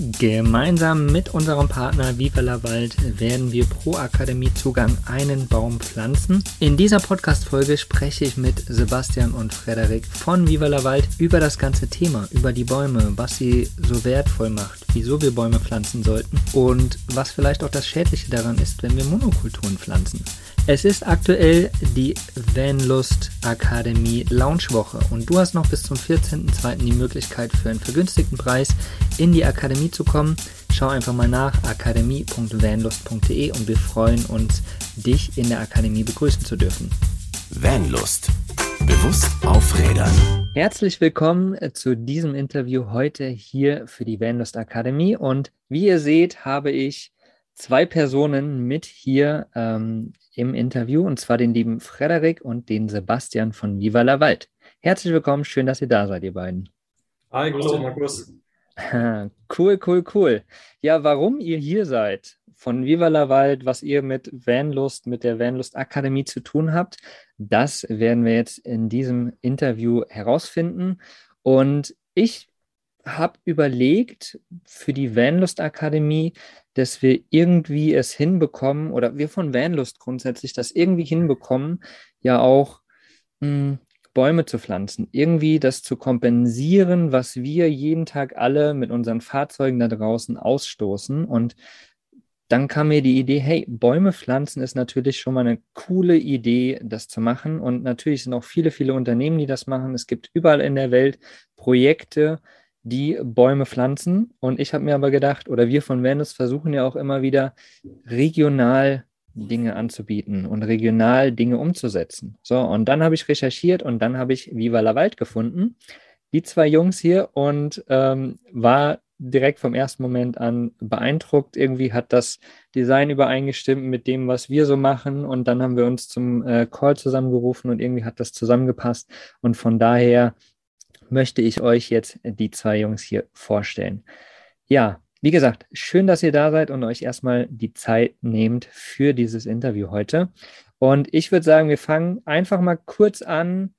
Gemeinsam 0.00 1.04
mit 1.04 1.34
unserem 1.34 1.68
Partner 1.68 2.16
Viva 2.16 2.40
la 2.40 2.62
Wald 2.62 3.20
werden 3.20 3.52
wir 3.52 3.66
pro 3.66 3.96
Akademiezugang 3.96 4.96
einen 5.04 5.46
Baum 5.46 5.78
pflanzen. 5.78 6.42
In 6.58 6.78
dieser 6.78 7.00
Podcast-Folge 7.00 7.76
spreche 7.76 8.24
ich 8.24 8.38
mit 8.38 8.64
Sebastian 8.66 9.32
und 9.32 9.52
Frederik 9.52 10.06
von 10.06 10.48
Viva 10.48 10.68
la 10.68 10.84
Wald 10.84 11.06
über 11.18 11.38
das 11.38 11.58
ganze 11.58 11.86
Thema, 11.86 12.26
über 12.30 12.54
die 12.54 12.64
Bäume, 12.64 13.12
was 13.16 13.36
sie 13.36 13.68
so 13.76 14.02
wertvoll 14.02 14.48
macht, 14.48 14.86
wieso 14.94 15.20
wir 15.20 15.34
Bäume 15.34 15.60
pflanzen 15.60 16.02
sollten 16.02 16.40
und 16.54 16.98
was 17.12 17.32
vielleicht 17.32 17.62
auch 17.62 17.68
das 17.68 17.86
Schädliche 17.86 18.30
daran 18.30 18.56
ist, 18.56 18.82
wenn 18.82 18.96
wir 18.96 19.04
Monokulturen 19.04 19.76
pflanzen. 19.76 20.24
Es 20.66 20.84
ist 20.84 21.06
aktuell 21.06 21.70
die 21.96 22.14
Vanlust 22.54 23.30
Akademie 23.44 24.24
Launchwoche 24.28 25.00
und 25.10 25.28
du 25.28 25.38
hast 25.38 25.54
noch 25.54 25.68
bis 25.68 25.82
zum 25.82 25.96
14.02. 25.96 26.76
die 26.76 26.92
Möglichkeit 26.92 27.50
für 27.52 27.70
einen 27.70 27.80
vergünstigten 27.80 28.36
Preis 28.36 28.68
in 29.18 29.32
die 29.32 29.44
Akademie 29.44 29.90
zu 29.90 30.04
kommen. 30.04 30.36
Schau 30.72 30.88
einfach 30.88 31.12
mal 31.12 31.28
nach 31.28 31.64
akademie.vanlust.de 31.64 33.50
und 33.52 33.66
wir 33.66 33.76
freuen 33.76 34.24
uns, 34.26 34.62
dich 34.96 35.36
in 35.36 35.48
der 35.48 35.60
Akademie 35.60 36.04
begrüßen 36.04 36.44
zu 36.44 36.56
dürfen. 36.56 36.90
Vanlust. 37.50 38.28
Bewusst 38.80 39.28
aufrädern. 39.44 40.12
Herzlich 40.54 41.00
willkommen 41.00 41.56
zu 41.74 41.96
diesem 41.96 42.34
Interview 42.34 42.90
heute 42.90 43.26
hier 43.26 43.86
für 43.86 44.04
die 44.04 44.20
Vanlust 44.20 44.56
Akademie 44.56 45.16
und 45.16 45.52
wie 45.68 45.86
ihr 45.86 45.98
seht, 45.98 46.44
habe 46.44 46.70
ich 46.70 47.12
zwei 47.54 47.86
Personen 47.86 48.60
mit 48.60 48.84
hier 48.86 49.46
ähm, 49.54 50.12
im 50.40 50.54
Interview, 50.54 51.06
und 51.06 51.20
zwar 51.20 51.36
den 51.36 51.52
lieben 51.52 51.80
Frederik 51.80 52.40
und 52.40 52.70
den 52.70 52.88
Sebastian 52.88 53.52
von 53.52 53.78
Viva 53.78 54.00
la 54.00 54.20
Wald. 54.20 54.48
Herzlich 54.80 55.12
willkommen, 55.12 55.44
schön, 55.44 55.66
dass 55.66 55.82
ihr 55.82 55.88
da 55.88 56.06
seid, 56.06 56.24
ihr 56.24 56.32
beiden. 56.32 56.70
Hi, 57.30 57.50
grüß 57.50 57.70
dich, 57.70 57.80
Markus. 57.80 58.32
Cool, 59.54 59.78
cool, 59.86 60.02
cool. 60.14 60.42
Ja, 60.80 61.04
warum 61.04 61.38
ihr 61.38 61.58
hier 61.58 61.84
seid, 61.84 62.38
von 62.54 62.86
Viva 62.86 63.08
la 63.08 63.28
Wald, 63.28 63.66
was 63.66 63.82
ihr 63.82 64.00
mit 64.00 64.30
Vanlust, 64.32 65.06
mit 65.06 65.22
der 65.22 65.38
Vanlust 65.38 65.76
Akademie 65.76 66.24
zu 66.24 66.40
tun 66.40 66.72
habt, 66.72 66.96
das 67.36 67.84
werden 67.90 68.24
wir 68.24 68.34
jetzt 68.34 68.56
in 68.58 68.88
diesem 68.88 69.34
Interview 69.42 70.04
herausfinden. 70.08 71.02
Und 71.42 71.94
ich 72.14 72.49
habe 73.04 73.38
überlegt, 73.44 74.38
für 74.66 74.92
die 74.92 75.16
Vanlust 75.16 75.60
Akademie 75.60 76.34
dass 76.74 77.02
wir 77.02 77.20
irgendwie 77.30 77.94
es 77.94 78.12
hinbekommen 78.12 78.92
oder 78.92 79.16
wir 79.16 79.28
von 79.28 79.52
Vanlust 79.52 79.98
grundsätzlich 79.98 80.52
das 80.52 80.70
irgendwie 80.70 81.04
hinbekommen, 81.04 81.82
ja 82.20 82.40
auch 82.40 82.80
mh, 83.40 83.48
hm, 83.48 83.78
Bäume 84.12 84.44
zu 84.44 84.58
pflanzen, 84.58 85.08
irgendwie 85.12 85.60
das 85.60 85.82
zu 85.82 85.96
kompensieren, 85.96 87.12
was 87.12 87.36
wir 87.36 87.70
jeden 87.70 88.06
Tag 88.06 88.36
alle 88.36 88.74
mit 88.74 88.90
unseren 88.90 89.20
Fahrzeugen 89.20 89.78
da 89.78 89.86
draußen 89.86 90.36
ausstoßen. 90.36 91.24
Und 91.24 91.54
dann 92.48 92.66
kam 92.66 92.88
mir 92.88 93.02
die 93.02 93.20
Idee, 93.20 93.38
hey, 93.38 93.64
Bäume 93.68 94.12
pflanzen 94.12 94.62
ist 94.62 94.74
natürlich 94.74 95.20
schon 95.20 95.34
mal 95.34 95.46
eine 95.46 95.62
coole 95.74 96.16
Idee, 96.16 96.80
das 96.82 97.06
zu 97.06 97.20
machen. 97.20 97.60
Und 97.60 97.84
natürlich 97.84 98.24
sind 98.24 98.34
auch 98.34 98.42
viele, 98.42 98.72
viele 98.72 98.94
Unternehmen, 98.94 99.38
die 99.38 99.46
das 99.46 99.68
machen. 99.68 99.94
Es 99.94 100.08
gibt 100.08 100.30
überall 100.34 100.60
in 100.60 100.74
der 100.74 100.90
Welt 100.90 101.20
Projekte, 101.54 102.40
die 102.82 103.18
Bäume 103.22 103.66
pflanzen. 103.66 104.34
Und 104.40 104.60
ich 104.60 104.74
habe 104.74 104.84
mir 104.84 104.94
aber 104.94 105.10
gedacht, 105.10 105.48
oder 105.48 105.68
wir 105.68 105.82
von 105.82 106.02
Venus 106.02 106.32
versuchen 106.32 106.72
ja 106.72 106.86
auch 106.86 106.96
immer 106.96 107.22
wieder 107.22 107.54
regional 108.06 109.04
Dinge 109.34 109.76
anzubieten 109.76 110.46
und 110.46 110.62
regional 110.62 111.32
Dinge 111.32 111.58
umzusetzen. 111.58 112.36
So, 112.42 112.58
und 112.58 112.86
dann 112.86 113.02
habe 113.02 113.14
ich 113.14 113.28
recherchiert 113.28 113.82
und 113.82 114.00
dann 114.00 114.16
habe 114.16 114.32
ich 114.32 114.54
Viva 114.54 114.80
la 114.80 114.94
Wald 114.94 115.16
gefunden, 115.16 115.76
die 116.32 116.42
zwei 116.42 116.66
Jungs 116.66 116.98
hier 116.98 117.30
und 117.34 117.84
ähm, 117.88 118.38
war 118.50 119.00
direkt 119.18 119.58
vom 119.58 119.74
ersten 119.74 120.02
Moment 120.02 120.38
an 120.38 120.72
beeindruckt. 120.80 121.56
Irgendwie 121.56 121.92
hat 121.92 122.12
das 122.12 122.40
Design 122.74 123.10
übereingestimmt 123.10 123.82
mit 123.82 124.06
dem, 124.06 124.28
was 124.28 124.48
wir 124.48 124.64
so 124.64 124.76
machen. 124.76 125.24
Und 125.26 125.46
dann 125.46 125.62
haben 125.62 125.76
wir 125.76 125.84
uns 125.84 126.08
zum 126.08 126.46
äh, 126.46 126.66
Call 126.66 126.96
zusammengerufen 126.96 127.70
und 127.70 127.80
irgendwie 127.80 128.04
hat 128.04 128.18
das 128.18 128.32
zusammengepasst. 128.32 129.10
Und 129.42 129.56
von 129.56 129.78
daher 129.78 130.34
möchte 131.10 131.42
ich 131.42 131.60
euch 131.60 131.90
jetzt 131.90 132.18
die 132.22 132.50
zwei 132.50 132.78
Jungs 132.78 133.02
hier 133.02 133.26
vorstellen. 133.32 134.04
Ja, 134.66 135.00
wie 135.22 135.30
gesagt, 135.30 135.66
schön, 135.72 136.06
dass 136.06 136.22
ihr 136.22 136.32
da 136.32 136.50
seid 136.50 136.70
und 136.70 136.82
euch 136.84 137.02
erstmal 137.02 137.46
die 137.50 137.74
Zeit 137.74 138.14
nehmt 138.22 138.66
für 138.70 139.12
dieses 139.12 139.44
Interview 139.46 139.90
heute. 139.90 140.32
Und 140.78 141.12
ich 141.12 141.30
würde 141.30 141.44
sagen, 141.44 141.68
wir 141.68 141.78
fangen 141.78 142.22
einfach 142.24 142.60
mal 142.60 142.76
kurz 142.76 143.20
an 143.20 143.74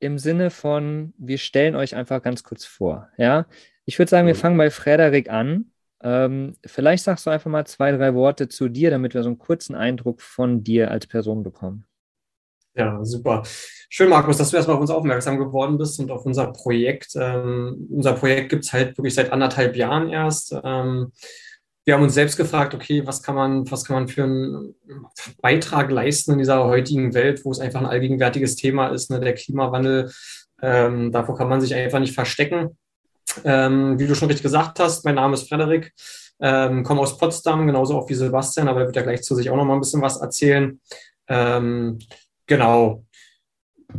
im 0.00 0.18
Sinne 0.18 0.50
von, 0.50 1.14
wir 1.16 1.38
stellen 1.38 1.76
euch 1.76 1.94
einfach 1.94 2.22
ganz 2.22 2.42
kurz 2.42 2.64
vor. 2.64 3.08
Ja, 3.18 3.46
ich 3.84 3.98
würde 3.98 4.10
sagen, 4.10 4.26
wir 4.26 4.34
fangen 4.34 4.58
bei 4.58 4.70
Frederik 4.70 5.30
an. 5.30 5.72
Ähm, 6.02 6.56
vielleicht 6.64 7.04
sagst 7.04 7.26
du 7.26 7.30
einfach 7.30 7.50
mal 7.50 7.66
zwei, 7.66 7.92
drei 7.92 8.14
Worte 8.14 8.48
zu 8.48 8.68
dir, 8.68 8.90
damit 8.90 9.14
wir 9.14 9.22
so 9.22 9.28
einen 9.28 9.38
kurzen 9.38 9.74
Eindruck 9.74 10.22
von 10.22 10.64
dir 10.64 10.90
als 10.90 11.06
Person 11.06 11.42
bekommen. 11.42 11.86
Ja, 12.74 13.04
super. 13.04 13.42
Schön, 13.88 14.08
Markus, 14.08 14.36
dass 14.36 14.50
du 14.50 14.56
erstmal 14.56 14.76
auf 14.76 14.80
uns 14.80 14.90
aufmerksam 14.90 15.38
geworden 15.38 15.76
bist 15.76 15.98
und 15.98 16.10
auf 16.10 16.24
unser 16.24 16.52
Projekt. 16.52 17.16
Ähm, 17.16 17.88
unser 17.90 18.12
Projekt 18.12 18.50
gibt 18.50 18.64
es 18.64 18.72
halt 18.72 18.96
wirklich 18.96 19.14
seit 19.14 19.32
anderthalb 19.32 19.74
Jahren 19.74 20.08
erst. 20.08 20.54
Ähm, 20.62 21.12
wir 21.84 21.94
haben 21.94 22.02
uns 22.04 22.14
selbst 22.14 22.36
gefragt, 22.36 22.72
okay, 22.72 23.04
was 23.04 23.22
kann 23.22 23.34
man, 23.34 23.68
was 23.70 23.84
kann 23.84 23.94
man 23.96 24.08
für 24.08 24.22
einen 24.22 24.74
Beitrag 25.42 25.90
leisten 25.90 26.32
in 26.32 26.38
dieser 26.38 26.64
heutigen 26.64 27.14
Welt, 27.14 27.44
wo 27.44 27.50
es 27.50 27.58
einfach 27.58 27.80
ein 27.80 27.86
allgegenwärtiges 27.86 28.54
Thema 28.54 28.88
ist, 28.88 29.10
ne, 29.10 29.18
der 29.18 29.34
Klimawandel. 29.34 30.12
Ähm, 30.62 31.10
davor 31.10 31.36
kann 31.36 31.48
man 31.48 31.60
sich 31.60 31.74
einfach 31.74 31.98
nicht 31.98 32.14
verstecken. 32.14 32.78
Ähm, 33.44 33.98
wie 33.98 34.06
du 34.06 34.14
schon 34.14 34.28
richtig 34.28 34.44
gesagt 34.44 34.78
hast, 34.78 35.04
mein 35.04 35.16
Name 35.16 35.34
ist 35.34 35.48
Frederik, 35.48 35.92
ähm, 36.40 36.84
komme 36.84 37.00
aus 37.00 37.18
Potsdam, 37.18 37.66
genauso 37.66 37.96
auch 37.96 38.08
wie 38.08 38.14
Sebastian, 38.14 38.68
aber 38.68 38.80
er 38.80 38.86
wird 38.86 38.96
ja 38.96 39.02
gleich 39.02 39.22
zu 39.22 39.34
sich 39.34 39.50
auch 39.50 39.56
noch 39.56 39.64
mal 39.64 39.74
ein 39.74 39.80
bisschen 39.80 40.02
was 40.02 40.20
erzählen. 40.20 40.80
Genau. 42.50 43.04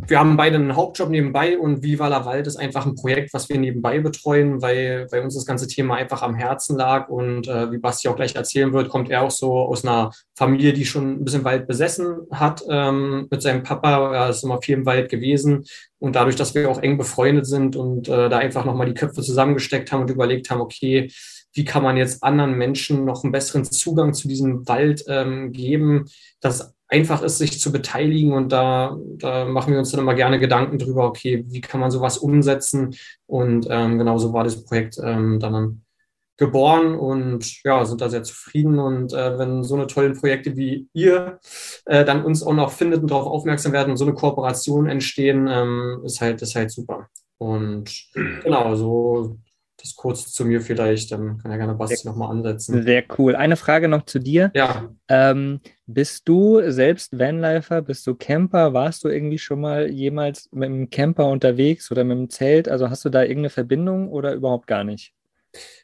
Wir 0.07 0.19
haben 0.19 0.35
beide 0.35 0.57
einen 0.57 0.75
Hauptjob 0.75 1.09
nebenbei 1.09 1.57
und 1.57 1.83
Viva 1.83 2.09
la 2.09 2.25
Wald 2.25 2.47
ist 2.47 2.57
einfach 2.57 2.85
ein 2.85 2.95
Projekt, 2.95 3.33
was 3.33 3.47
wir 3.47 3.57
nebenbei 3.57 3.99
betreuen, 3.99 4.61
weil, 4.61 5.07
weil 5.09 5.21
uns 5.21 5.35
das 5.35 5.45
ganze 5.45 5.67
Thema 5.67 5.95
einfach 5.95 6.21
am 6.21 6.35
Herzen 6.35 6.77
lag. 6.77 7.07
Und 7.07 7.47
äh, 7.47 7.71
wie 7.71 7.77
Basti 7.77 8.09
auch 8.09 8.17
gleich 8.17 8.35
erzählen 8.35 8.73
wird, 8.73 8.89
kommt 8.89 9.09
er 9.09 9.21
auch 9.21 9.31
so 9.31 9.53
aus 9.53 9.85
einer 9.85 10.11
Familie, 10.35 10.73
die 10.73 10.85
schon 10.85 11.13
ein 11.13 11.23
bisschen 11.23 11.45
Wald 11.45 11.65
besessen 11.65 12.27
hat 12.29 12.61
ähm, 12.69 13.27
mit 13.31 13.41
seinem 13.41 13.63
Papa. 13.63 14.13
Er 14.13 14.29
ist 14.29 14.43
immer 14.43 14.61
viel 14.61 14.75
im 14.75 14.85
Wald 14.85 15.09
gewesen. 15.09 15.63
Und 15.99 16.17
dadurch, 16.17 16.35
dass 16.35 16.53
wir 16.53 16.69
auch 16.69 16.81
eng 16.81 16.97
befreundet 16.97 17.45
sind 17.45 17.77
und 17.77 18.09
äh, 18.09 18.27
da 18.27 18.37
einfach 18.37 18.65
nochmal 18.65 18.87
die 18.87 18.95
Köpfe 18.95 19.21
zusammengesteckt 19.21 19.93
haben 19.93 20.01
und 20.01 20.09
überlegt 20.09 20.49
haben, 20.49 20.59
okay, 20.59 21.09
wie 21.53 21.65
kann 21.65 21.83
man 21.83 21.95
jetzt 21.95 22.21
anderen 22.23 22.57
Menschen 22.57 23.05
noch 23.05 23.23
einen 23.23 23.31
besseren 23.31 23.63
Zugang 23.63 24.13
zu 24.13 24.27
diesem 24.27 24.67
Wald 24.67 25.05
ähm, 25.07 25.51
geben, 25.51 26.05
dass 26.41 26.73
einfach 26.91 27.23
ist, 27.23 27.37
sich 27.37 27.59
zu 27.59 27.71
beteiligen. 27.71 28.33
Und 28.33 28.51
da, 28.51 28.97
da 29.17 29.45
machen 29.45 29.71
wir 29.73 29.79
uns 29.79 29.91
dann 29.91 30.01
immer 30.01 30.13
gerne 30.13 30.39
Gedanken 30.39 30.77
drüber, 30.77 31.05
okay, 31.05 31.45
wie 31.47 31.61
kann 31.61 31.79
man 31.79 31.89
sowas 31.89 32.17
umsetzen? 32.17 32.95
Und 33.25 33.65
ähm, 33.69 33.97
genau 33.97 34.17
so 34.17 34.33
war 34.33 34.43
das 34.43 34.63
Projekt 34.63 34.99
ähm, 35.03 35.39
dann 35.39 35.83
geboren 36.37 36.95
und 36.95 37.63
ja, 37.63 37.85
sind 37.85 38.01
da 38.01 38.09
sehr 38.09 38.23
zufrieden. 38.23 38.79
Und 38.79 39.13
äh, 39.13 39.37
wenn 39.39 39.63
so 39.63 39.75
eine 39.75 39.87
tollen 39.87 40.17
Projekte 40.17 40.57
wie 40.57 40.87
ihr 40.93 41.39
äh, 41.85 42.03
dann 42.03 42.25
uns 42.25 42.43
auch 42.43 42.53
noch 42.53 42.71
findet 42.71 43.01
und 43.01 43.11
darauf 43.11 43.27
aufmerksam 43.27 43.73
werden 43.73 43.91
und 43.91 43.97
so 43.97 44.05
eine 44.05 44.13
Kooperation 44.13 44.87
entstehen, 44.87 45.47
ähm, 45.47 46.01
ist 46.03 46.19
halt, 46.19 46.41
ist 46.41 46.55
halt 46.55 46.71
super. 46.71 47.07
Und 47.37 47.91
genau, 48.43 48.75
so 48.75 49.37
das 49.81 49.95
kurz 49.95 50.31
zu 50.31 50.45
mir 50.45 50.61
vielleicht, 50.61 51.11
dann 51.11 51.37
kann 51.37 51.51
ja 51.51 51.57
gerne 51.57 51.75
Basti 51.75 52.07
nochmal 52.07 52.31
ansetzen. 52.31 52.83
Sehr 52.83 53.03
cool. 53.17 53.35
Eine 53.35 53.55
Frage 53.55 53.87
noch 53.87 54.05
zu 54.05 54.19
dir. 54.19 54.51
Ja. 54.53 54.89
Ähm, 55.07 55.59
bist 55.85 56.27
du 56.27 56.61
selbst 56.71 57.17
Vanlifer? 57.17 57.81
Bist 57.81 58.05
du 58.07 58.15
Camper? 58.15 58.73
Warst 58.73 59.03
du 59.03 59.09
irgendwie 59.09 59.39
schon 59.39 59.61
mal 59.61 59.89
jemals 59.89 60.49
mit 60.51 60.69
einem 60.69 60.89
Camper 60.89 61.27
unterwegs 61.27 61.91
oder 61.91 62.03
mit 62.03 62.17
einem 62.17 62.29
Zelt? 62.29 62.69
Also 62.69 62.89
hast 62.89 63.03
du 63.05 63.09
da 63.09 63.21
irgendeine 63.21 63.49
Verbindung 63.49 64.09
oder 64.09 64.33
überhaupt 64.33 64.67
gar 64.67 64.83
nicht? 64.83 65.13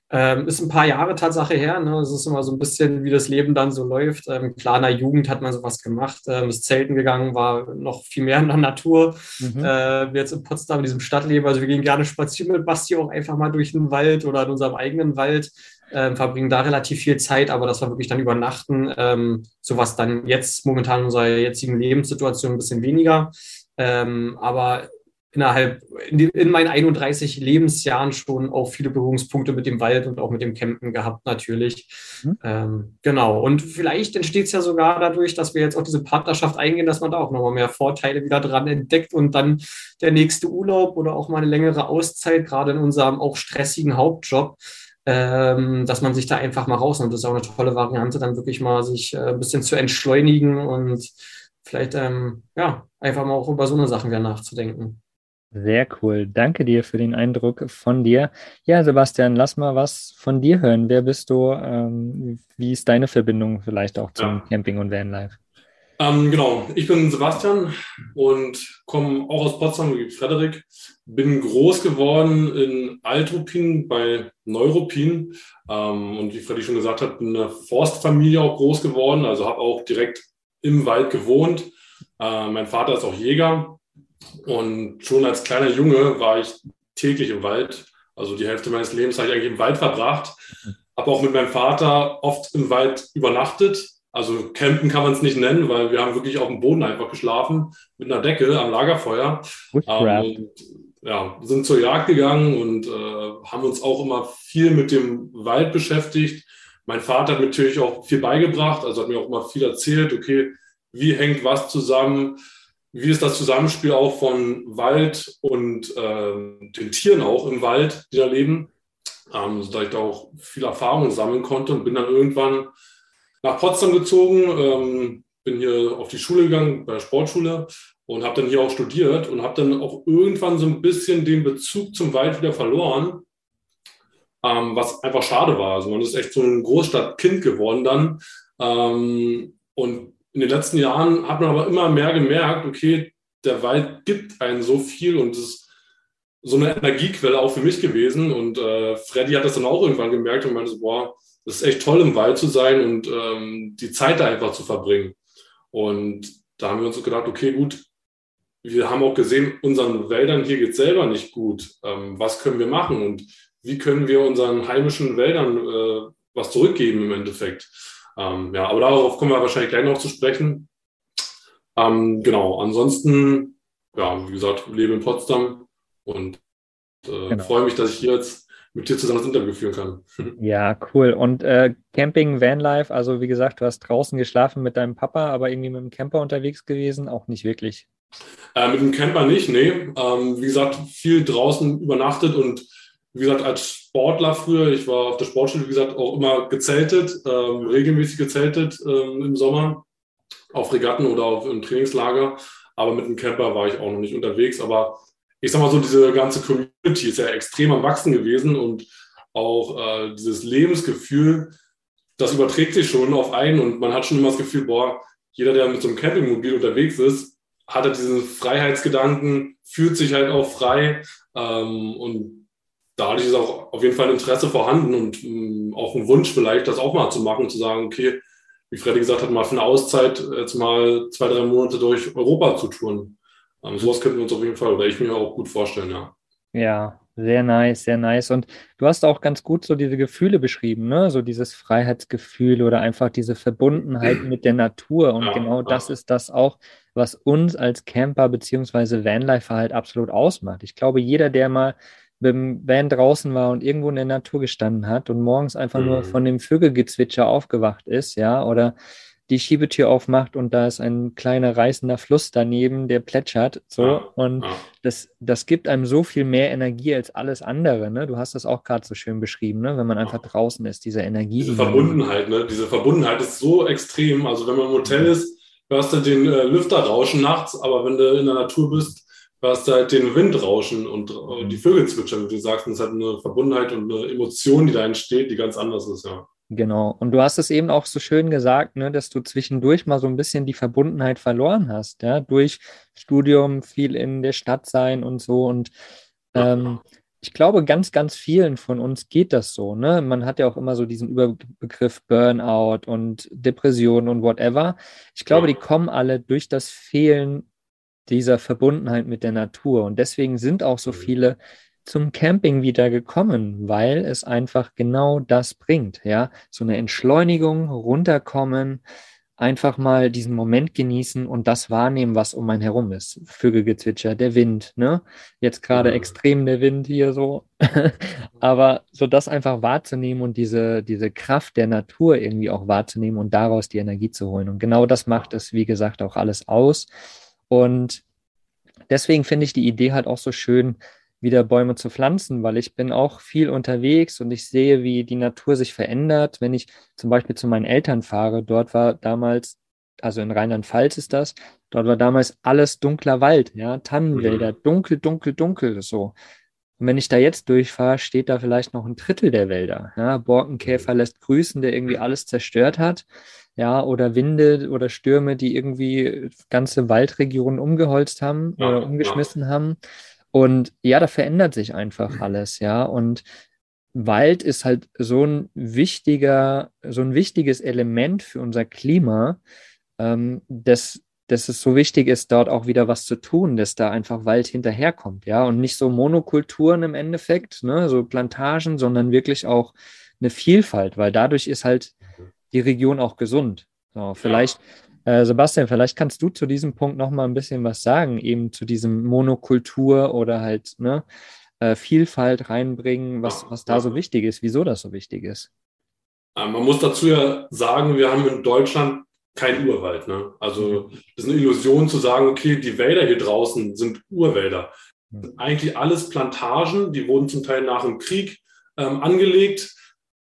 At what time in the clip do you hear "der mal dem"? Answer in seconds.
251.30-252.68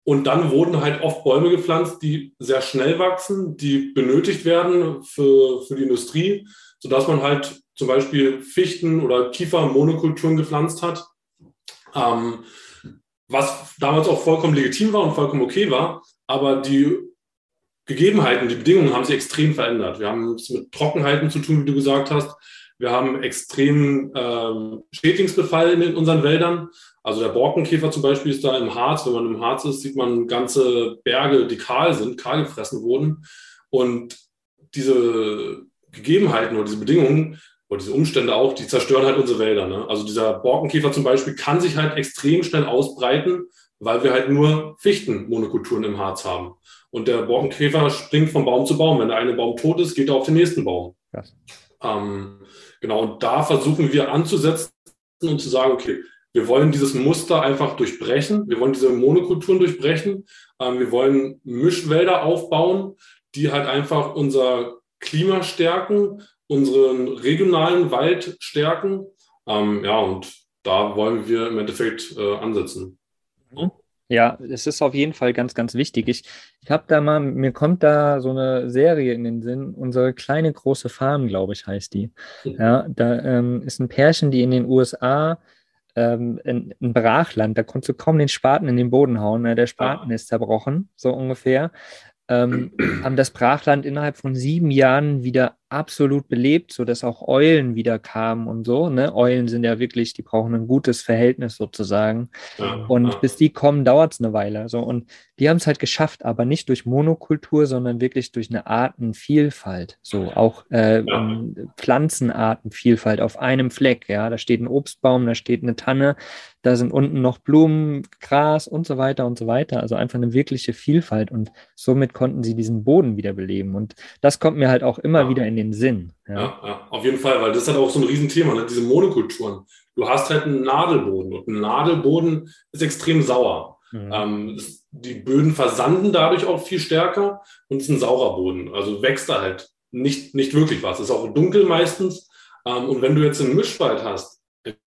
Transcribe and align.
und 0.07 0.25
dann 0.25 0.53
wurden 0.53 0.81
halt 0.81 1.03
oft 1.03 1.25
Bäume 1.25 1.51
gepflanzt, 1.51 2.01
die 2.01 2.33
sehr 2.39 2.63
schnell 2.63 3.01
wachsen, 3.01 3.57
die 3.57 3.93
benötigt 3.93 4.45
werden 4.45 5.03
für, 5.03 5.63
für 5.63 5.75
die 5.75 5.83
Industrie, 5.83 6.47
sodass 6.79 7.09
man 7.09 7.23
halt 7.23 7.61
zum 7.75 7.89
Beispiel 7.89 8.41
Fichten 8.41 9.03
oder 9.03 9.33
Kiefer-Monokulturen 9.33 10.37
gepflanzt 10.37 10.85
hat, 10.85 11.05
ähm, 11.97 12.45
was 13.27 13.75
damals 13.81 14.07
auch 14.07 14.23
vollkommen 14.23 14.55
legitim 14.55 14.93
war 14.93 15.03
und 15.03 15.15
vollkommen 15.15 15.43
okay 15.43 15.73
war. 15.73 16.05
Aber 16.29 16.63
die 16.63 16.99
Gegebenheiten, 17.87 18.49
die 18.49 18.55
Bedingungen 18.55 18.95
haben 18.95 19.05
sich 19.05 19.17
extrem 19.17 19.55
verändert. 19.55 19.99
Wir 19.99 20.09
haben 20.09 20.37
es 20.37 20.49
mit 20.51 20.71
Trockenheiten 20.71 21.31
zu 21.31 21.41
tun, 21.41 21.63
wie 21.63 21.67
du 21.67 21.75
gesagt 21.75 22.13
hast. 22.13 22.31
Wir 22.79 22.93
haben 22.93 23.25
extremen 23.25 24.13
ähm, 24.15 24.85
Schädlingsbefall 24.93 25.73
in, 25.73 25.83
in 25.83 25.97
unseren 25.97 26.23
Wäldern. 26.23 26.69
Also 27.07 27.21
der 27.21 27.29
Borkenkäfer 27.29 27.93
zum 27.93 28.03
Beispiel 28.03 28.33
ist 28.33 28.43
da 28.43 28.59
im 28.59 28.75
Harz. 28.75 29.07
Wenn 29.07 29.13
man 29.13 29.27
im 29.27 29.41
Harz 29.41 29.65
ist, 29.65 29.81
sieht 29.81 29.95
man 29.95 30.27
ganze 30.27 30.99
Berge, 31.05 31.47
die 31.47 31.57
kahl 31.57 31.95
sind, 31.95 32.19
kahl 32.19 32.43
gefressen 32.43 32.83
wurden. 32.83 33.25
Und 33.71 34.19
diese 34.75 35.63
Gegebenheiten 35.93 36.57
oder 36.57 36.65
diese 36.65 36.81
Bedingungen 36.81 37.41
oder 37.69 37.79
diese 37.79 37.93
Umstände 37.93 38.35
auch, 38.35 38.55
die 38.55 38.67
zerstören 38.67 39.07
halt 39.07 39.19
unsere 39.19 39.39
Wälder. 39.39 39.69
Ne? 39.69 39.87
Also 39.89 40.05
dieser 40.05 40.41
Borkenkäfer 40.41 40.91
zum 40.91 41.05
Beispiel 41.05 41.37
kann 41.37 41.61
sich 41.61 41.77
halt 41.77 41.97
extrem 41.97 42.43
schnell 42.43 42.65
ausbreiten, 42.65 43.51
weil 43.79 44.03
wir 44.03 44.13
halt 44.13 44.29
nur 44.29 44.75
Fichtenmonokulturen 44.81 45.85
im 45.85 45.99
Harz 45.99 46.25
haben. 46.25 46.55
Und 46.91 47.07
der 47.07 47.23
Borkenkäfer 47.23 47.89
springt 47.91 48.31
von 48.31 48.45
Baum 48.45 48.67
zu 48.67 48.77
Baum. 48.77 48.99
Wenn 48.99 49.09
der 49.09 49.19
eine 49.19 49.35
Baum 49.35 49.57
tot 49.57 49.79
ist, 49.79 49.95
geht 49.95 50.09
er 50.09 50.17
auf 50.17 50.27
den 50.27 50.35
nächsten 50.35 50.65
Baum. 50.65 50.97
Ähm, 51.81 52.41
Genau, 52.81 53.01
und 53.01 53.23
da 53.23 53.43
versuchen 53.43 53.93
wir 53.93 54.13
anzusetzen 54.13 54.71
und 55.23 55.41
zu 55.41 55.49
sagen, 55.49 55.73
okay, 55.73 56.03
wir 56.37 56.49
wollen 56.49 56.71
dieses 56.71 56.93
Muster 56.93 57.41
einfach 57.41 57.77
durchbrechen, 57.77 58.47
wir 58.47 58.61
wollen 58.61 58.75
diese 58.75 58.91
Monokulturen 58.91 59.59
durchbrechen, 59.59 60.27
ähm, 60.61 60.79
wir 60.79 60.91
wollen 60.91 61.41
Mischwälder 61.45 62.25
aufbauen, 62.25 62.95
die 63.35 63.51
halt 63.51 63.67
einfach 63.67 64.15
unser 64.15 64.75
Klima 65.01 65.43
stärken, 65.43 66.21
unseren 66.47 67.09
regionalen 67.09 67.91
Wald 67.91 68.37
stärken. 68.39 69.07
Ähm, 69.47 69.83
ja, 69.83 69.99
und 69.99 70.31
da 70.63 70.95
wollen 70.95 71.27
wir 71.27 71.49
im 71.49 71.59
Endeffekt 71.59 72.15
äh, 72.19 72.37
ansetzen. 72.37 72.99
Mhm. 73.51 73.71
Ja, 74.09 74.39
es 74.47 74.67
ist 74.67 74.83
auf 74.83 74.95
jeden 74.95 75.15
Fall 75.15 75.33
ganz, 75.33 75.55
ganz 75.55 75.75
wichtig. 75.75 76.07
Ich, 76.07 76.25
ich 76.63 76.71
habe 76.71 76.85
da 76.87 77.01
mal, 77.01 77.19
mir 77.19 77.53
kommt 77.53 77.83
da 77.83 78.21
so 78.21 78.29
eine 78.29 78.71
Serie 78.71 79.15
in 79.15 79.25
den 79.25 79.41
Sinn, 79.41 79.73
unsere 79.75 80.13
kleine 80.13 80.53
große 80.53 80.91
Farm, 80.91 81.29
glaube 81.29 81.55
ich, 81.55 81.67
heißt 81.67 81.95
die. 81.95 82.11
Mhm. 82.45 82.57
Ja, 82.59 82.87
da 82.91 83.21
ähm, 83.23 83.63
ist 83.63 83.81
ein 83.81 83.89
Pärchen, 83.89 84.31
die 84.31 84.43
in 84.43 84.51
den 84.51 84.67
USA 84.67 85.39
ähm, 85.97 86.41
in, 86.45 86.75
in 86.81 86.93
Brachland, 86.93 87.59
da 87.59 87.63
konntest 87.63 87.89
du 87.89 87.95
kaum 87.95 88.19
den 88.19 88.29
Spaten 88.29 88.69
in 88.69 88.77
den 88.77 88.91
Boden 88.91 89.21
hauen. 89.21 89.43
Ne? 89.43 89.55
Der 89.55 89.67
Spaten 89.67 90.13
ah. 90.13 90.15
ist 90.15 90.29
zerbrochen, 90.29 90.91
so 90.95 91.13
ungefähr. 91.13 91.73
Ähm, 92.29 92.73
haben 93.05 93.17
das 93.17 93.31
Brachland 93.31 93.87
innerhalb 93.87 94.17
von 94.17 94.35
sieben 94.35 94.71
Jahren 94.71 95.23
wieder 95.23 95.57
absolut 95.69 96.29
belebt, 96.29 96.73
sodass 96.73 97.03
auch 97.03 97.27
Eulen 97.27 97.75
wieder 97.75 97.99
kamen 97.99 98.47
und 98.47 98.65
so. 98.65 98.89
Ne? 98.89 99.15
Eulen 99.15 99.49
sind 99.49 99.65
ja 99.65 99.79
wirklich, 99.79 100.13
die 100.13 100.23
brauchen 100.23 100.55
ein 100.55 100.69
gutes 100.69 101.03
Verhältnis 101.03 101.57
sozusagen. 101.57 102.31
Ja, 102.59 102.85
und 102.87 103.09
ja. 103.09 103.17
bis 103.17 103.37
die 103.37 103.51
kommen, 103.51 103.85
dauert 103.85 104.13
es 104.13 104.21
eine 104.21 104.33
Weile. 104.33 104.69
So. 104.69 104.81
Und 104.81 105.11
die 105.39 105.49
haben 105.49 105.57
es 105.57 105.67
halt 105.67 105.81
geschafft, 105.81 106.25
aber 106.25 106.45
nicht 106.45 106.69
durch 106.69 106.87
Monokultur, 106.87 107.67
sondern 107.67 108.01
wirklich 108.01 108.31
durch 108.33 108.51
eine 108.51 108.67
Artenvielfalt. 108.67 109.99
So 110.03 110.33
auch 110.35 110.65
äh, 110.71 111.03
ja. 111.03 111.41
Pflanzenartenvielfalt 111.77 113.21
auf 113.21 113.39
einem 113.39 113.71
Fleck. 113.71 114.09
Ja, 114.09 114.31
da 114.31 114.39
steht 114.39 114.61
ein 114.61 114.69
Obstbaum, 114.69 115.27
da 115.27 115.35
steht 115.35 115.63
eine 115.63 115.75
Tanne, 115.75 116.17
da 116.67 116.75
sind 116.75 116.93
unten 116.93 117.21
noch 117.21 117.39
Blumen, 117.39 118.03
Gras 118.21 118.67
und 118.67 118.89
so 118.89 118.99
weiter 118.99 119.25
und 119.25 119.39
so 119.39 119.47
weiter. 119.47 119.81
Also 119.83 119.95
einfach 119.95 120.17
eine 120.17 120.33
wirkliche 120.33 120.73
Vielfalt. 120.73 121.31
Und 121.31 121.53
somit 121.77 122.13
konnten 122.13 122.43
sie 122.43 122.57
diesen 122.57 122.83
Boden 122.83 123.17
wiederbeleben. 123.17 123.77
Und 123.77 123.95
das 124.21 124.41
kommt 124.41 124.57
mir 124.57 124.69
halt 124.69 124.83
auch 124.83 124.99
immer 124.99 125.29
wieder 125.29 125.47
in 125.47 125.55
den 125.55 125.73
Sinn. 125.73 126.13
Ja. 126.27 126.35
ja. 126.35 126.61
Ja, 126.65 126.87
auf 126.91 127.05
jeden 127.05 127.19
Fall, 127.19 127.41
weil 127.41 127.53
das 127.53 127.63
ist 127.63 127.69
halt 127.69 127.79
auch 127.79 127.89
so 127.89 128.01
ein 128.01 128.05
Riesenthema, 128.05 128.53
ne? 128.53 128.67
diese 128.69 128.81
Monokulturen. 128.81 129.61
Du 129.95 130.09
hast 130.09 130.29
halt 130.29 130.43
einen 130.43 130.65
Nadelboden 130.65 131.35
und 131.35 131.47
ein 131.47 131.61
Nadelboden 131.61 132.53
ist 132.73 132.83
extrem 132.83 133.23
sauer. 133.23 133.79
Mhm. 133.93 134.11
Ähm, 134.13 134.61
die 134.91 135.15
Böden 135.15 135.53
versanden 135.53 136.13
dadurch 136.13 136.47
auch 136.47 136.61
viel 136.61 136.81
stärker 136.81 137.43
und 137.69 137.77
es 137.77 137.85
ist 137.85 137.91
ein 137.91 138.01
saurer 138.01 138.35
Boden. 138.35 138.75
Also 138.75 139.03
wächst 139.03 139.29
da 139.29 139.41
halt 139.41 139.71
nicht, 139.93 140.35
nicht 140.35 140.53
wirklich 140.53 140.83
was. 140.83 140.99
Es 140.99 141.11
ist 141.11 141.15
auch 141.15 141.33
dunkel 141.33 141.65
meistens. 141.65 142.29
Ähm, 142.67 142.89
und 142.89 143.03
wenn 143.03 143.15
du 143.15 143.23
jetzt 143.23 143.41
einen 143.41 143.55
Mischwald 143.55 144.03
hast, 144.03 144.36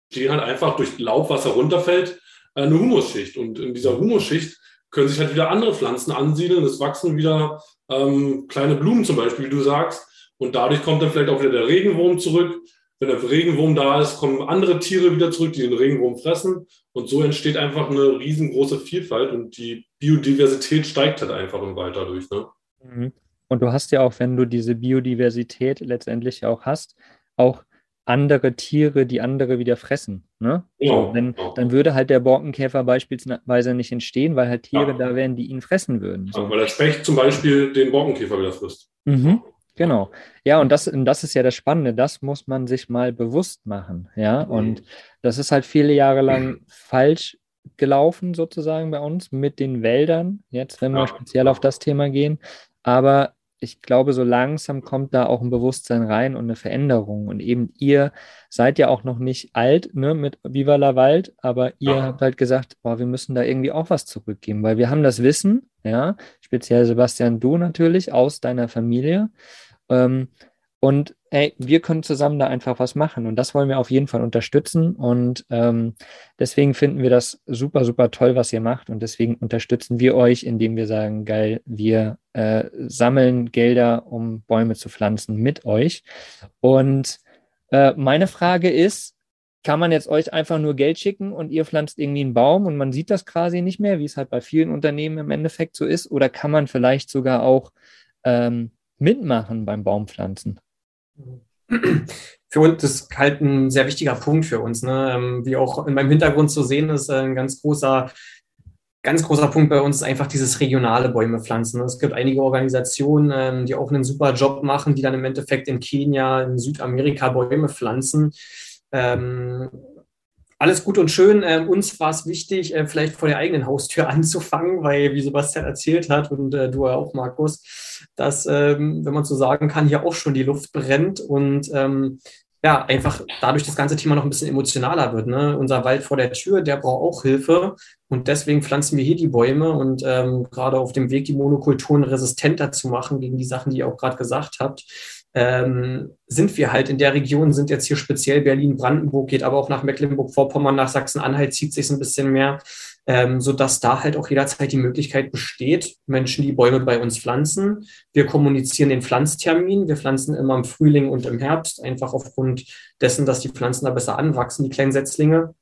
entsteht 0.08 0.30
halt 0.30 0.42
einfach 0.42 0.76
durch 0.76 0.98
Laub, 0.98 1.30
was 1.30 1.44
herunterfällt, 1.44 2.20
äh, 2.54 2.62
eine 2.62 2.78
Humusschicht. 2.78 3.36
Und 3.36 3.58
in 3.58 3.74
dieser 3.74 3.98
Humusschicht 3.98 4.58
können 4.90 5.08
sich 5.08 5.18
halt 5.18 5.32
wieder 5.32 5.50
andere 5.50 5.74
Pflanzen 5.74 6.12
ansiedeln. 6.12 6.64
Es 6.64 6.80
wachsen 6.80 7.16
wieder 7.16 7.62
ähm, 7.90 8.46
kleine 8.48 8.74
Blumen 8.74 9.04
zum 9.04 9.16
Beispiel, 9.16 9.46
wie 9.46 9.50
du 9.50 9.60
sagst. 9.60 10.06
Und 10.38 10.54
dadurch 10.54 10.82
kommt 10.82 11.02
dann 11.02 11.10
vielleicht 11.10 11.30
auch 11.30 11.40
wieder 11.40 11.52
der 11.52 11.66
Regenwurm 11.66 12.18
zurück. 12.18 12.60
Wenn 13.00 13.10
der 13.10 13.30
Regenwurm 13.30 13.76
da 13.76 14.00
ist, 14.00 14.18
kommen 14.18 14.42
andere 14.42 14.80
Tiere 14.80 15.14
wieder 15.14 15.30
zurück, 15.30 15.52
die 15.52 15.62
den 15.62 15.74
Regenwurm 15.74 16.16
fressen. 16.16 16.66
Und 16.92 17.08
so 17.08 17.22
entsteht 17.22 17.56
einfach 17.56 17.90
eine 17.90 18.18
riesengroße 18.18 18.80
Vielfalt 18.80 19.30
und 19.30 19.56
die 19.56 19.86
Biodiversität 20.00 20.84
steigt 20.84 21.20
halt 21.20 21.30
einfach 21.30 21.62
im 21.62 21.76
Wald 21.76 21.94
dadurch. 21.94 22.28
Ne? 22.30 22.46
Mhm. 22.82 23.12
Und 23.48 23.62
du 23.62 23.72
hast 23.72 23.92
ja 23.92 24.02
auch, 24.02 24.14
wenn 24.18 24.36
du 24.36 24.46
diese 24.46 24.74
Biodiversität 24.74 25.80
letztendlich 25.80 26.44
auch 26.44 26.62
hast, 26.62 26.96
auch 27.36 27.64
andere 28.08 28.54
Tiere, 28.54 29.04
die 29.04 29.20
andere 29.20 29.58
wieder 29.58 29.76
fressen. 29.76 30.24
Ne? 30.38 30.64
Ja, 30.78 30.92
so, 30.92 31.10
wenn, 31.12 31.34
ja. 31.36 31.52
Dann 31.54 31.70
würde 31.70 31.94
halt 31.94 32.08
der 32.08 32.20
Borkenkäfer 32.20 32.82
beispielsweise 32.84 33.74
nicht 33.74 33.92
entstehen, 33.92 34.34
weil 34.34 34.48
halt 34.48 34.62
Tiere 34.62 34.92
ja. 34.92 34.96
da 34.96 35.14
wären, 35.14 35.36
die 35.36 35.46
ihn 35.46 35.60
fressen 35.60 36.00
würden. 36.00 36.30
So. 36.32 36.48
weil 36.48 36.58
der 36.58 36.68
Specht 36.68 37.04
zum 37.04 37.16
Beispiel 37.16 37.72
den 37.72 37.92
Borkenkäfer 37.92 38.38
wieder 38.38 38.52
frisst. 38.52 38.90
Mhm. 39.04 39.42
Genau. 39.76 40.10
Ja, 40.44 40.60
und 40.60 40.72
das, 40.72 40.88
und 40.88 41.04
das 41.04 41.22
ist 41.22 41.34
ja 41.34 41.42
das 41.42 41.54
Spannende, 41.54 41.94
das 41.94 42.22
muss 42.22 42.46
man 42.46 42.66
sich 42.66 42.88
mal 42.88 43.12
bewusst 43.12 43.66
machen. 43.66 44.08
Ja, 44.16 44.46
mhm. 44.46 44.50
und 44.50 44.82
das 45.20 45.36
ist 45.38 45.52
halt 45.52 45.66
viele 45.66 45.92
Jahre 45.92 46.22
lang 46.22 46.62
falsch 46.66 47.38
gelaufen, 47.76 48.32
sozusagen 48.32 48.90
bei 48.90 49.00
uns 49.00 49.30
mit 49.32 49.60
den 49.60 49.82
Wäldern, 49.82 50.42
jetzt, 50.50 50.80
wenn 50.80 50.92
wir 50.92 51.00
ja. 51.00 51.06
speziell 51.06 51.46
auf 51.46 51.60
das 51.60 51.78
Thema 51.78 52.08
gehen. 52.08 52.38
Aber 52.82 53.34
ich 53.60 53.82
glaube, 53.82 54.12
so 54.12 54.22
langsam 54.22 54.82
kommt 54.82 55.14
da 55.14 55.26
auch 55.26 55.42
ein 55.42 55.50
Bewusstsein 55.50 56.02
rein 56.02 56.36
und 56.36 56.44
eine 56.44 56.56
Veränderung. 56.56 57.26
Und 57.26 57.40
eben 57.40 57.72
ihr 57.78 58.12
seid 58.48 58.78
ja 58.78 58.88
auch 58.88 59.04
noch 59.04 59.18
nicht 59.18 59.50
alt 59.54 59.94
ne, 59.94 60.14
mit 60.14 60.38
Viva 60.44 60.76
la 60.76 60.94
Wald, 60.94 61.34
aber 61.38 61.72
ihr 61.78 61.96
ja. 61.96 62.02
habt 62.02 62.20
halt 62.20 62.36
gesagt, 62.36 62.76
boah, 62.82 62.98
wir 62.98 63.06
müssen 63.06 63.34
da 63.34 63.42
irgendwie 63.42 63.72
auch 63.72 63.90
was 63.90 64.06
zurückgeben, 64.06 64.62
weil 64.62 64.78
wir 64.78 64.90
haben 64.90 65.02
das 65.02 65.22
Wissen, 65.22 65.70
ja, 65.82 66.16
speziell 66.40 66.84
Sebastian, 66.84 67.40
du 67.40 67.56
natürlich 67.56 68.12
aus 68.12 68.40
deiner 68.40 68.68
Familie. 68.68 69.30
Ähm, 69.88 70.28
Und 70.80 71.16
ey, 71.30 71.54
wir 71.58 71.80
können 71.80 72.02
zusammen 72.04 72.38
da 72.38 72.46
einfach 72.46 72.78
was 72.78 72.94
machen. 72.94 73.26
Und 73.26 73.36
das 73.36 73.54
wollen 73.54 73.68
wir 73.68 73.78
auf 73.78 73.90
jeden 73.90 74.06
Fall 74.06 74.22
unterstützen. 74.22 74.94
Und 74.94 75.44
ähm, 75.50 75.94
deswegen 76.38 76.74
finden 76.74 77.02
wir 77.02 77.10
das 77.10 77.40
super, 77.46 77.84
super 77.84 78.10
toll, 78.10 78.36
was 78.36 78.52
ihr 78.52 78.60
macht. 78.60 78.88
Und 78.88 79.00
deswegen 79.00 79.34
unterstützen 79.34 79.98
wir 79.98 80.14
euch, 80.14 80.44
indem 80.44 80.76
wir 80.76 80.86
sagen, 80.86 81.24
geil, 81.24 81.60
wir 81.64 82.18
äh, 82.32 82.64
sammeln 82.72 83.50
Gelder, 83.50 84.06
um 84.06 84.42
Bäume 84.42 84.76
zu 84.76 84.88
pflanzen 84.88 85.36
mit 85.36 85.64
euch. 85.64 86.04
Und 86.60 87.18
äh, 87.70 87.92
meine 87.96 88.28
Frage 88.28 88.70
ist, 88.70 89.14
kann 89.64 89.80
man 89.80 89.92
jetzt 89.92 90.08
euch 90.08 90.32
einfach 90.32 90.58
nur 90.58 90.74
Geld 90.76 90.98
schicken 90.98 91.32
und 91.32 91.50
ihr 91.50 91.64
pflanzt 91.64 91.98
irgendwie 91.98 92.20
einen 92.20 92.34
Baum 92.34 92.66
und 92.66 92.76
man 92.76 92.92
sieht 92.92 93.10
das 93.10 93.26
quasi 93.26 93.60
nicht 93.60 93.80
mehr, 93.80 93.98
wie 93.98 94.04
es 94.04 94.16
halt 94.16 94.30
bei 94.30 94.40
vielen 94.40 94.70
Unternehmen 94.70 95.18
im 95.18 95.30
Endeffekt 95.30 95.76
so 95.76 95.84
ist? 95.84 96.10
Oder 96.10 96.28
kann 96.28 96.50
man 96.50 96.68
vielleicht 96.68 97.10
sogar 97.10 97.42
auch 97.42 97.72
ähm, 98.24 98.70
mitmachen 98.98 99.66
beim 99.66 99.84
Baumpflanzen? 99.84 100.60
Für 102.50 102.60
uns 102.60 102.82
ist 102.82 103.16
halt 103.16 103.42
ein 103.42 103.70
sehr 103.70 103.86
wichtiger 103.86 104.14
Punkt 104.14 104.46
für 104.46 104.60
uns. 104.60 104.82
Ne? 104.82 105.12
Ähm, 105.14 105.44
wie 105.44 105.56
auch 105.56 105.86
in 105.86 105.94
meinem 105.94 106.08
Hintergrund 106.08 106.50
zu 106.50 106.62
sehen 106.62 106.88
ist, 106.88 107.10
ein 107.10 107.34
ganz 107.34 107.60
großer, 107.60 108.10
ganz 109.02 109.22
großer 109.22 109.48
Punkt 109.48 109.68
bei 109.68 109.80
uns 109.80 109.96
ist 109.96 110.02
einfach 110.02 110.26
dieses 110.26 110.58
regionale 110.60 111.10
Bäume 111.10 111.40
pflanzen. 111.40 111.82
Es 111.82 111.98
gibt 111.98 112.14
einige 112.14 112.42
Organisationen, 112.42 113.30
ähm, 113.34 113.66
die 113.66 113.74
auch 113.74 113.90
einen 113.90 114.04
super 114.04 114.32
Job 114.32 114.62
machen, 114.62 114.94
die 114.94 115.02
dann 115.02 115.14
im 115.14 115.24
Endeffekt 115.24 115.68
in 115.68 115.78
Kenia, 115.78 116.42
in 116.42 116.58
Südamerika 116.58 117.28
Bäume 117.28 117.68
pflanzen. 117.68 118.32
Ähm, 120.58 120.68
alles 120.68 120.84
gut 120.84 120.98
und 120.98 121.10
schön. 121.10 121.42
Äh, 121.42 121.64
uns 121.66 121.98
war 122.00 122.10
es 122.10 122.26
wichtig, 122.26 122.74
äh, 122.74 122.86
vielleicht 122.86 123.16
vor 123.16 123.28
der 123.28 123.38
eigenen 123.38 123.66
Haustür 123.66 124.08
anzufangen, 124.10 124.82
weil, 124.82 125.14
wie 125.14 125.20
Sebastian 125.20 125.64
erzählt 125.64 126.10
hat 126.10 126.30
und 126.30 126.54
äh, 126.54 126.70
du 126.70 126.86
auch, 126.86 127.14
Markus, 127.14 127.62
dass, 128.16 128.46
ähm, 128.46 129.04
wenn 129.04 129.14
man 129.14 129.24
so 129.24 129.36
sagen 129.36 129.68
kann, 129.68 129.88
hier 129.88 130.04
auch 130.04 130.14
schon 130.14 130.34
die 130.34 130.42
Luft 130.42 130.72
brennt 130.72 131.20
und 131.20 131.70
ähm, 131.72 132.20
ja, 132.64 132.84
einfach 132.86 133.22
dadurch 133.40 133.62
das 133.62 133.76
ganze 133.76 133.94
Thema 133.94 134.16
noch 134.16 134.24
ein 134.24 134.30
bisschen 134.30 134.48
emotionaler 134.48 135.14
wird. 135.14 135.28
Ne? 135.28 135.56
Unser 135.56 135.84
Wald 135.84 136.02
vor 136.02 136.16
der 136.16 136.32
Tür, 136.32 136.60
der 136.60 136.76
braucht 136.76 137.02
auch 137.02 137.22
Hilfe 137.22 137.76
und 138.08 138.26
deswegen 138.26 138.62
pflanzen 138.62 138.98
wir 138.98 139.04
hier 139.04 139.14
die 139.14 139.28
Bäume 139.28 139.70
und 139.70 140.02
ähm, 140.04 140.48
gerade 140.50 140.80
auf 140.80 140.92
dem 140.92 141.08
Weg, 141.10 141.26
die 141.26 141.34
Monokulturen 141.34 142.02
resistenter 142.02 142.72
zu 142.72 142.88
machen 142.88 143.20
gegen 143.20 143.36
die 143.36 143.44
Sachen, 143.44 143.70
die 143.70 143.78
ihr 143.78 143.86
auch 143.86 143.96
gerade 143.96 144.16
gesagt 144.16 144.56
habt 144.58 144.84
ähm, 145.34 146.10
sind 146.26 146.56
wir 146.56 146.72
halt 146.72 146.88
in 146.88 146.98
der 146.98 147.14
Region, 147.14 147.52
sind 147.52 147.70
jetzt 147.70 147.86
hier 147.86 147.96
speziell 147.96 148.40
Berlin, 148.40 148.76
Brandenburg, 148.76 149.28
geht 149.28 149.42
aber 149.42 149.56
auch 149.56 149.68
nach 149.68 149.82
Mecklenburg-Vorpommern, 149.82 150.74
nach 150.74 150.88
Sachsen-Anhalt 150.88 151.54
zieht 151.54 151.72
sich 151.72 151.90
ein 151.90 151.98
bisschen 151.98 152.32
mehr, 152.32 152.58
ähm, 153.06 153.40
sodass 153.40 153.80
da 153.80 154.02
halt 154.02 154.16
auch 154.16 154.28
jederzeit 154.28 154.72
die 154.72 154.78
Möglichkeit 154.78 155.30
besteht, 155.30 155.96
Menschen, 156.06 156.42
die 156.42 156.52
Bäume 156.52 156.80
bei 156.80 157.00
uns 157.00 157.18
pflanzen. 157.18 157.86
Wir 158.12 158.26
kommunizieren 158.26 158.90
den 158.90 159.02
Pflanztermin. 159.02 159.88
Wir 159.88 159.96
pflanzen 159.96 160.34
immer 160.34 160.56
im 160.56 160.64
Frühling 160.64 161.08
und 161.08 161.24
im 161.26 161.38
Herbst, 161.38 161.82
einfach 161.82 162.12
aufgrund 162.12 162.64
dessen, 163.00 163.24
dass 163.24 163.40
die 163.40 163.48
Pflanzen 163.48 163.86
da 163.86 163.90
besser 163.90 164.18
anwachsen, 164.18 164.64
die 164.64 164.70
kleinen 164.70 164.92
Setzlinge. 164.92 165.54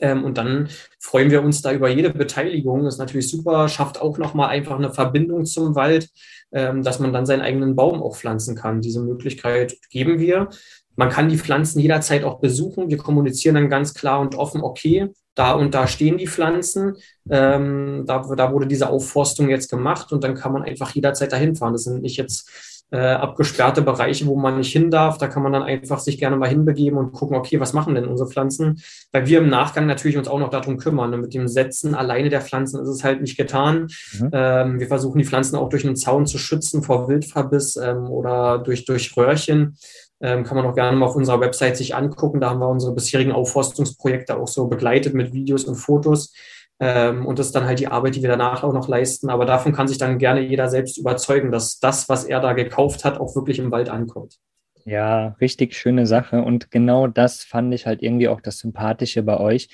Ähm, 0.00 0.24
und 0.24 0.38
dann 0.38 0.68
freuen 0.98 1.30
wir 1.30 1.42
uns 1.42 1.62
da 1.62 1.72
über 1.72 1.88
jede 1.88 2.10
Beteiligung. 2.10 2.84
Das 2.84 2.94
ist 2.94 2.98
natürlich 2.98 3.30
super, 3.30 3.68
schafft 3.68 4.00
auch 4.00 4.18
nochmal 4.18 4.48
einfach 4.48 4.76
eine 4.76 4.92
Verbindung 4.92 5.44
zum 5.44 5.74
Wald, 5.74 6.08
ähm, 6.52 6.82
dass 6.82 6.98
man 6.98 7.12
dann 7.12 7.26
seinen 7.26 7.42
eigenen 7.42 7.76
Baum 7.76 8.02
auch 8.02 8.16
pflanzen 8.16 8.56
kann. 8.56 8.80
Diese 8.80 9.02
Möglichkeit 9.02 9.76
geben 9.90 10.18
wir. 10.18 10.48
Man 10.96 11.10
kann 11.10 11.28
die 11.28 11.38
Pflanzen 11.38 11.80
jederzeit 11.80 12.24
auch 12.24 12.40
besuchen. 12.40 12.90
Wir 12.90 12.98
kommunizieren 12.98 13.54
dann 13.54 13.70
ganz 13.70 13.94
klar 13.94 14.20
und 14.20 14.34
offen, 14.34 14.62
okay, 14.62 15.08
da 15.34 15.52
und 15.52 15.74
da 15.74 15.86
stehen 15.86 16.18
die 16.18 16.26
Pflanzen. 16.26 16.96
Ähm, 17.30 18.04
da, 18.06 18.18
da 18.36 18.52
wurde 18.52 18.66
diese 18.66 18.90
Aufforstung 18.90 19.48
jetzt 19.48 19.70
gemacht 19.70 20.12
und 20.12 20.24
dann 20.24 20.34
kann 20.34 20.52
man 20.52 20.62
einfach 20.62 20.90
jederzeit 20.94 21.32
dahin 21.32 21.56
fahren. 21.56 21.72
Das 21.72 21.84
sind 21.84 22.02
nicht 22.02 22.16
jetzt 22.16 22.50
äh, 22.90 22.98
abgesperrte 22.98 23.82
Bereiche, 23.82 24.26
wo 24.26 24.36
man 24.36 24.58
nicht 24.58 24.72
hin 24.72 24.90
darf. 24.90 25.18
Da 25.18 25.28
kann 25.28 25.42
man 25.42 25.52
dann 25.52 25.62
einfach 25.62 26.00
sich 26.00 26.18
gerne 26.18 26.36
mal 26.36 26.48
hinbegeben 26.48 26.98
und 26.98 27.12
gucken, 27.12 27.36
okay, 27.36 27.60
was 27.60 27.72
machen 27.72 27.94
denn 27.94 28.06
unsere 28.06 28.28
Pflanzen? 28.28 28.82
Weil 29.12 29.26
wir 29.26 29.38
im 29.38 29.48
Nachgang 29.48 29.86
natürlich 29.86 30.16
uns 30.16 30.28
auch 30.28 30.38
noch 30.38 30.50
darum 30.50 30.76
kümmern. 30.76 31.14
Und 31.14 31.20
mit 31.20 31.34
dem 31.34 31.48
Setzen 31.48 31.94
alleine 31.94 32.28
der 32.28 32.40
Pflanzen 32.40 32.80
ist 32.80 32.88
es 32.88 33.04
halt 33.04 33.20
nicht 33.20 33.36
getan. 33.36 33.88
Mhm. 34.18 34.30
Ähm, 34.32 34.80
wir 34.80 34.88
versuchen 34.88 35.18
die 35.18 35.24
Pflanzen 35.24 35.56
auch 35.56 35.68
durch 35.68 35.84
einen 35.84 35.96
Zaun 35.96 36.26
zu 36.26 36.38
schützen 36.38 36.82
vor 36.82 37.08
Wildverbiss 37.08 37.76
ähm, 37.76 38.10
oder 38.10 38.58
durch, 38.58 38.84
durch 38.84 39.16
Röhrchen. 39.16 39.76
Ähm, 40.22 40.44
kann 40.44 40.56
man 40.56 40.66
auch 40.66 40.74
gerne 40.74 40.96
mal 40.96 41.06
auf 41.06 41.16
unserer 41.16 41.40
Website 41.40 41.76
sich 41.76 41.94
angucken. 41.94 42.40
Da 42.40 42.50
haben 42.50 42.60
wir 42.60 42.68
unsere 42.68 42.94
bisherigen 42.94 43.32
Aufforstungsprojekte 43.32 44.36
auch 44.36 44.48
so 44.48 44.66
begleitet 44.66 45.14
mit 45.14 45.32
Videos 45.32 45.64
und 45.64 45.76
Fotos. 45.76 46.34
Ähm, 46.80 47.26
und 47.26 47.38
das 47.38 47.46
ist 47.46 47.54
dann 47.54 47.66
halt 47.66 47.78
die 47.78 47.88
Arbeit, 47.88 48.16
die 48.16 48.22
wir 48.22 48.30
danach 48.30 48.64
auch 48.64 48.72
noch 48.72 48.88
leisten. 48.88 49.28
Aber 49.28 49.44
davon 49.44 49.72
kann 49.72 49.86
sich 49.86 49.98
dann 49.98 50.18
gerne 50.18 50.40
jeder 50.40 50.68
selbst 50.68 50.96
überzeugen, 50.96 51.52
dass 51.52 51.78
das, 51.78 52.08
was 52.08 52.24
er 52.24 52.40
da 52.40 52.54
gekauft 52.54 53.04
hat, 53.04 53.20
auch 53.20 53.36
wirklich 53.36 53.58
im 53.58 53.70
Wald 53.70 53.90
ankommt. 53.90 54.38
Ja, 54.86 55.36
richtig 55.40 55.74
schöne 55.74 56.06
Sache. 56.06 56.42
Und 56.42 56.70
genau 56.70 57.06
das 57.06 57.44
fand 57.44 57.74
ich 57.74 57.86
halt 57.86 58.02
irgendwie 58.02 58.28
auch 58.28 58.40
das 58.40 58.58
Sympathische 58.58 59.22
bei 59.22 59.38
euch, 59.38 59.68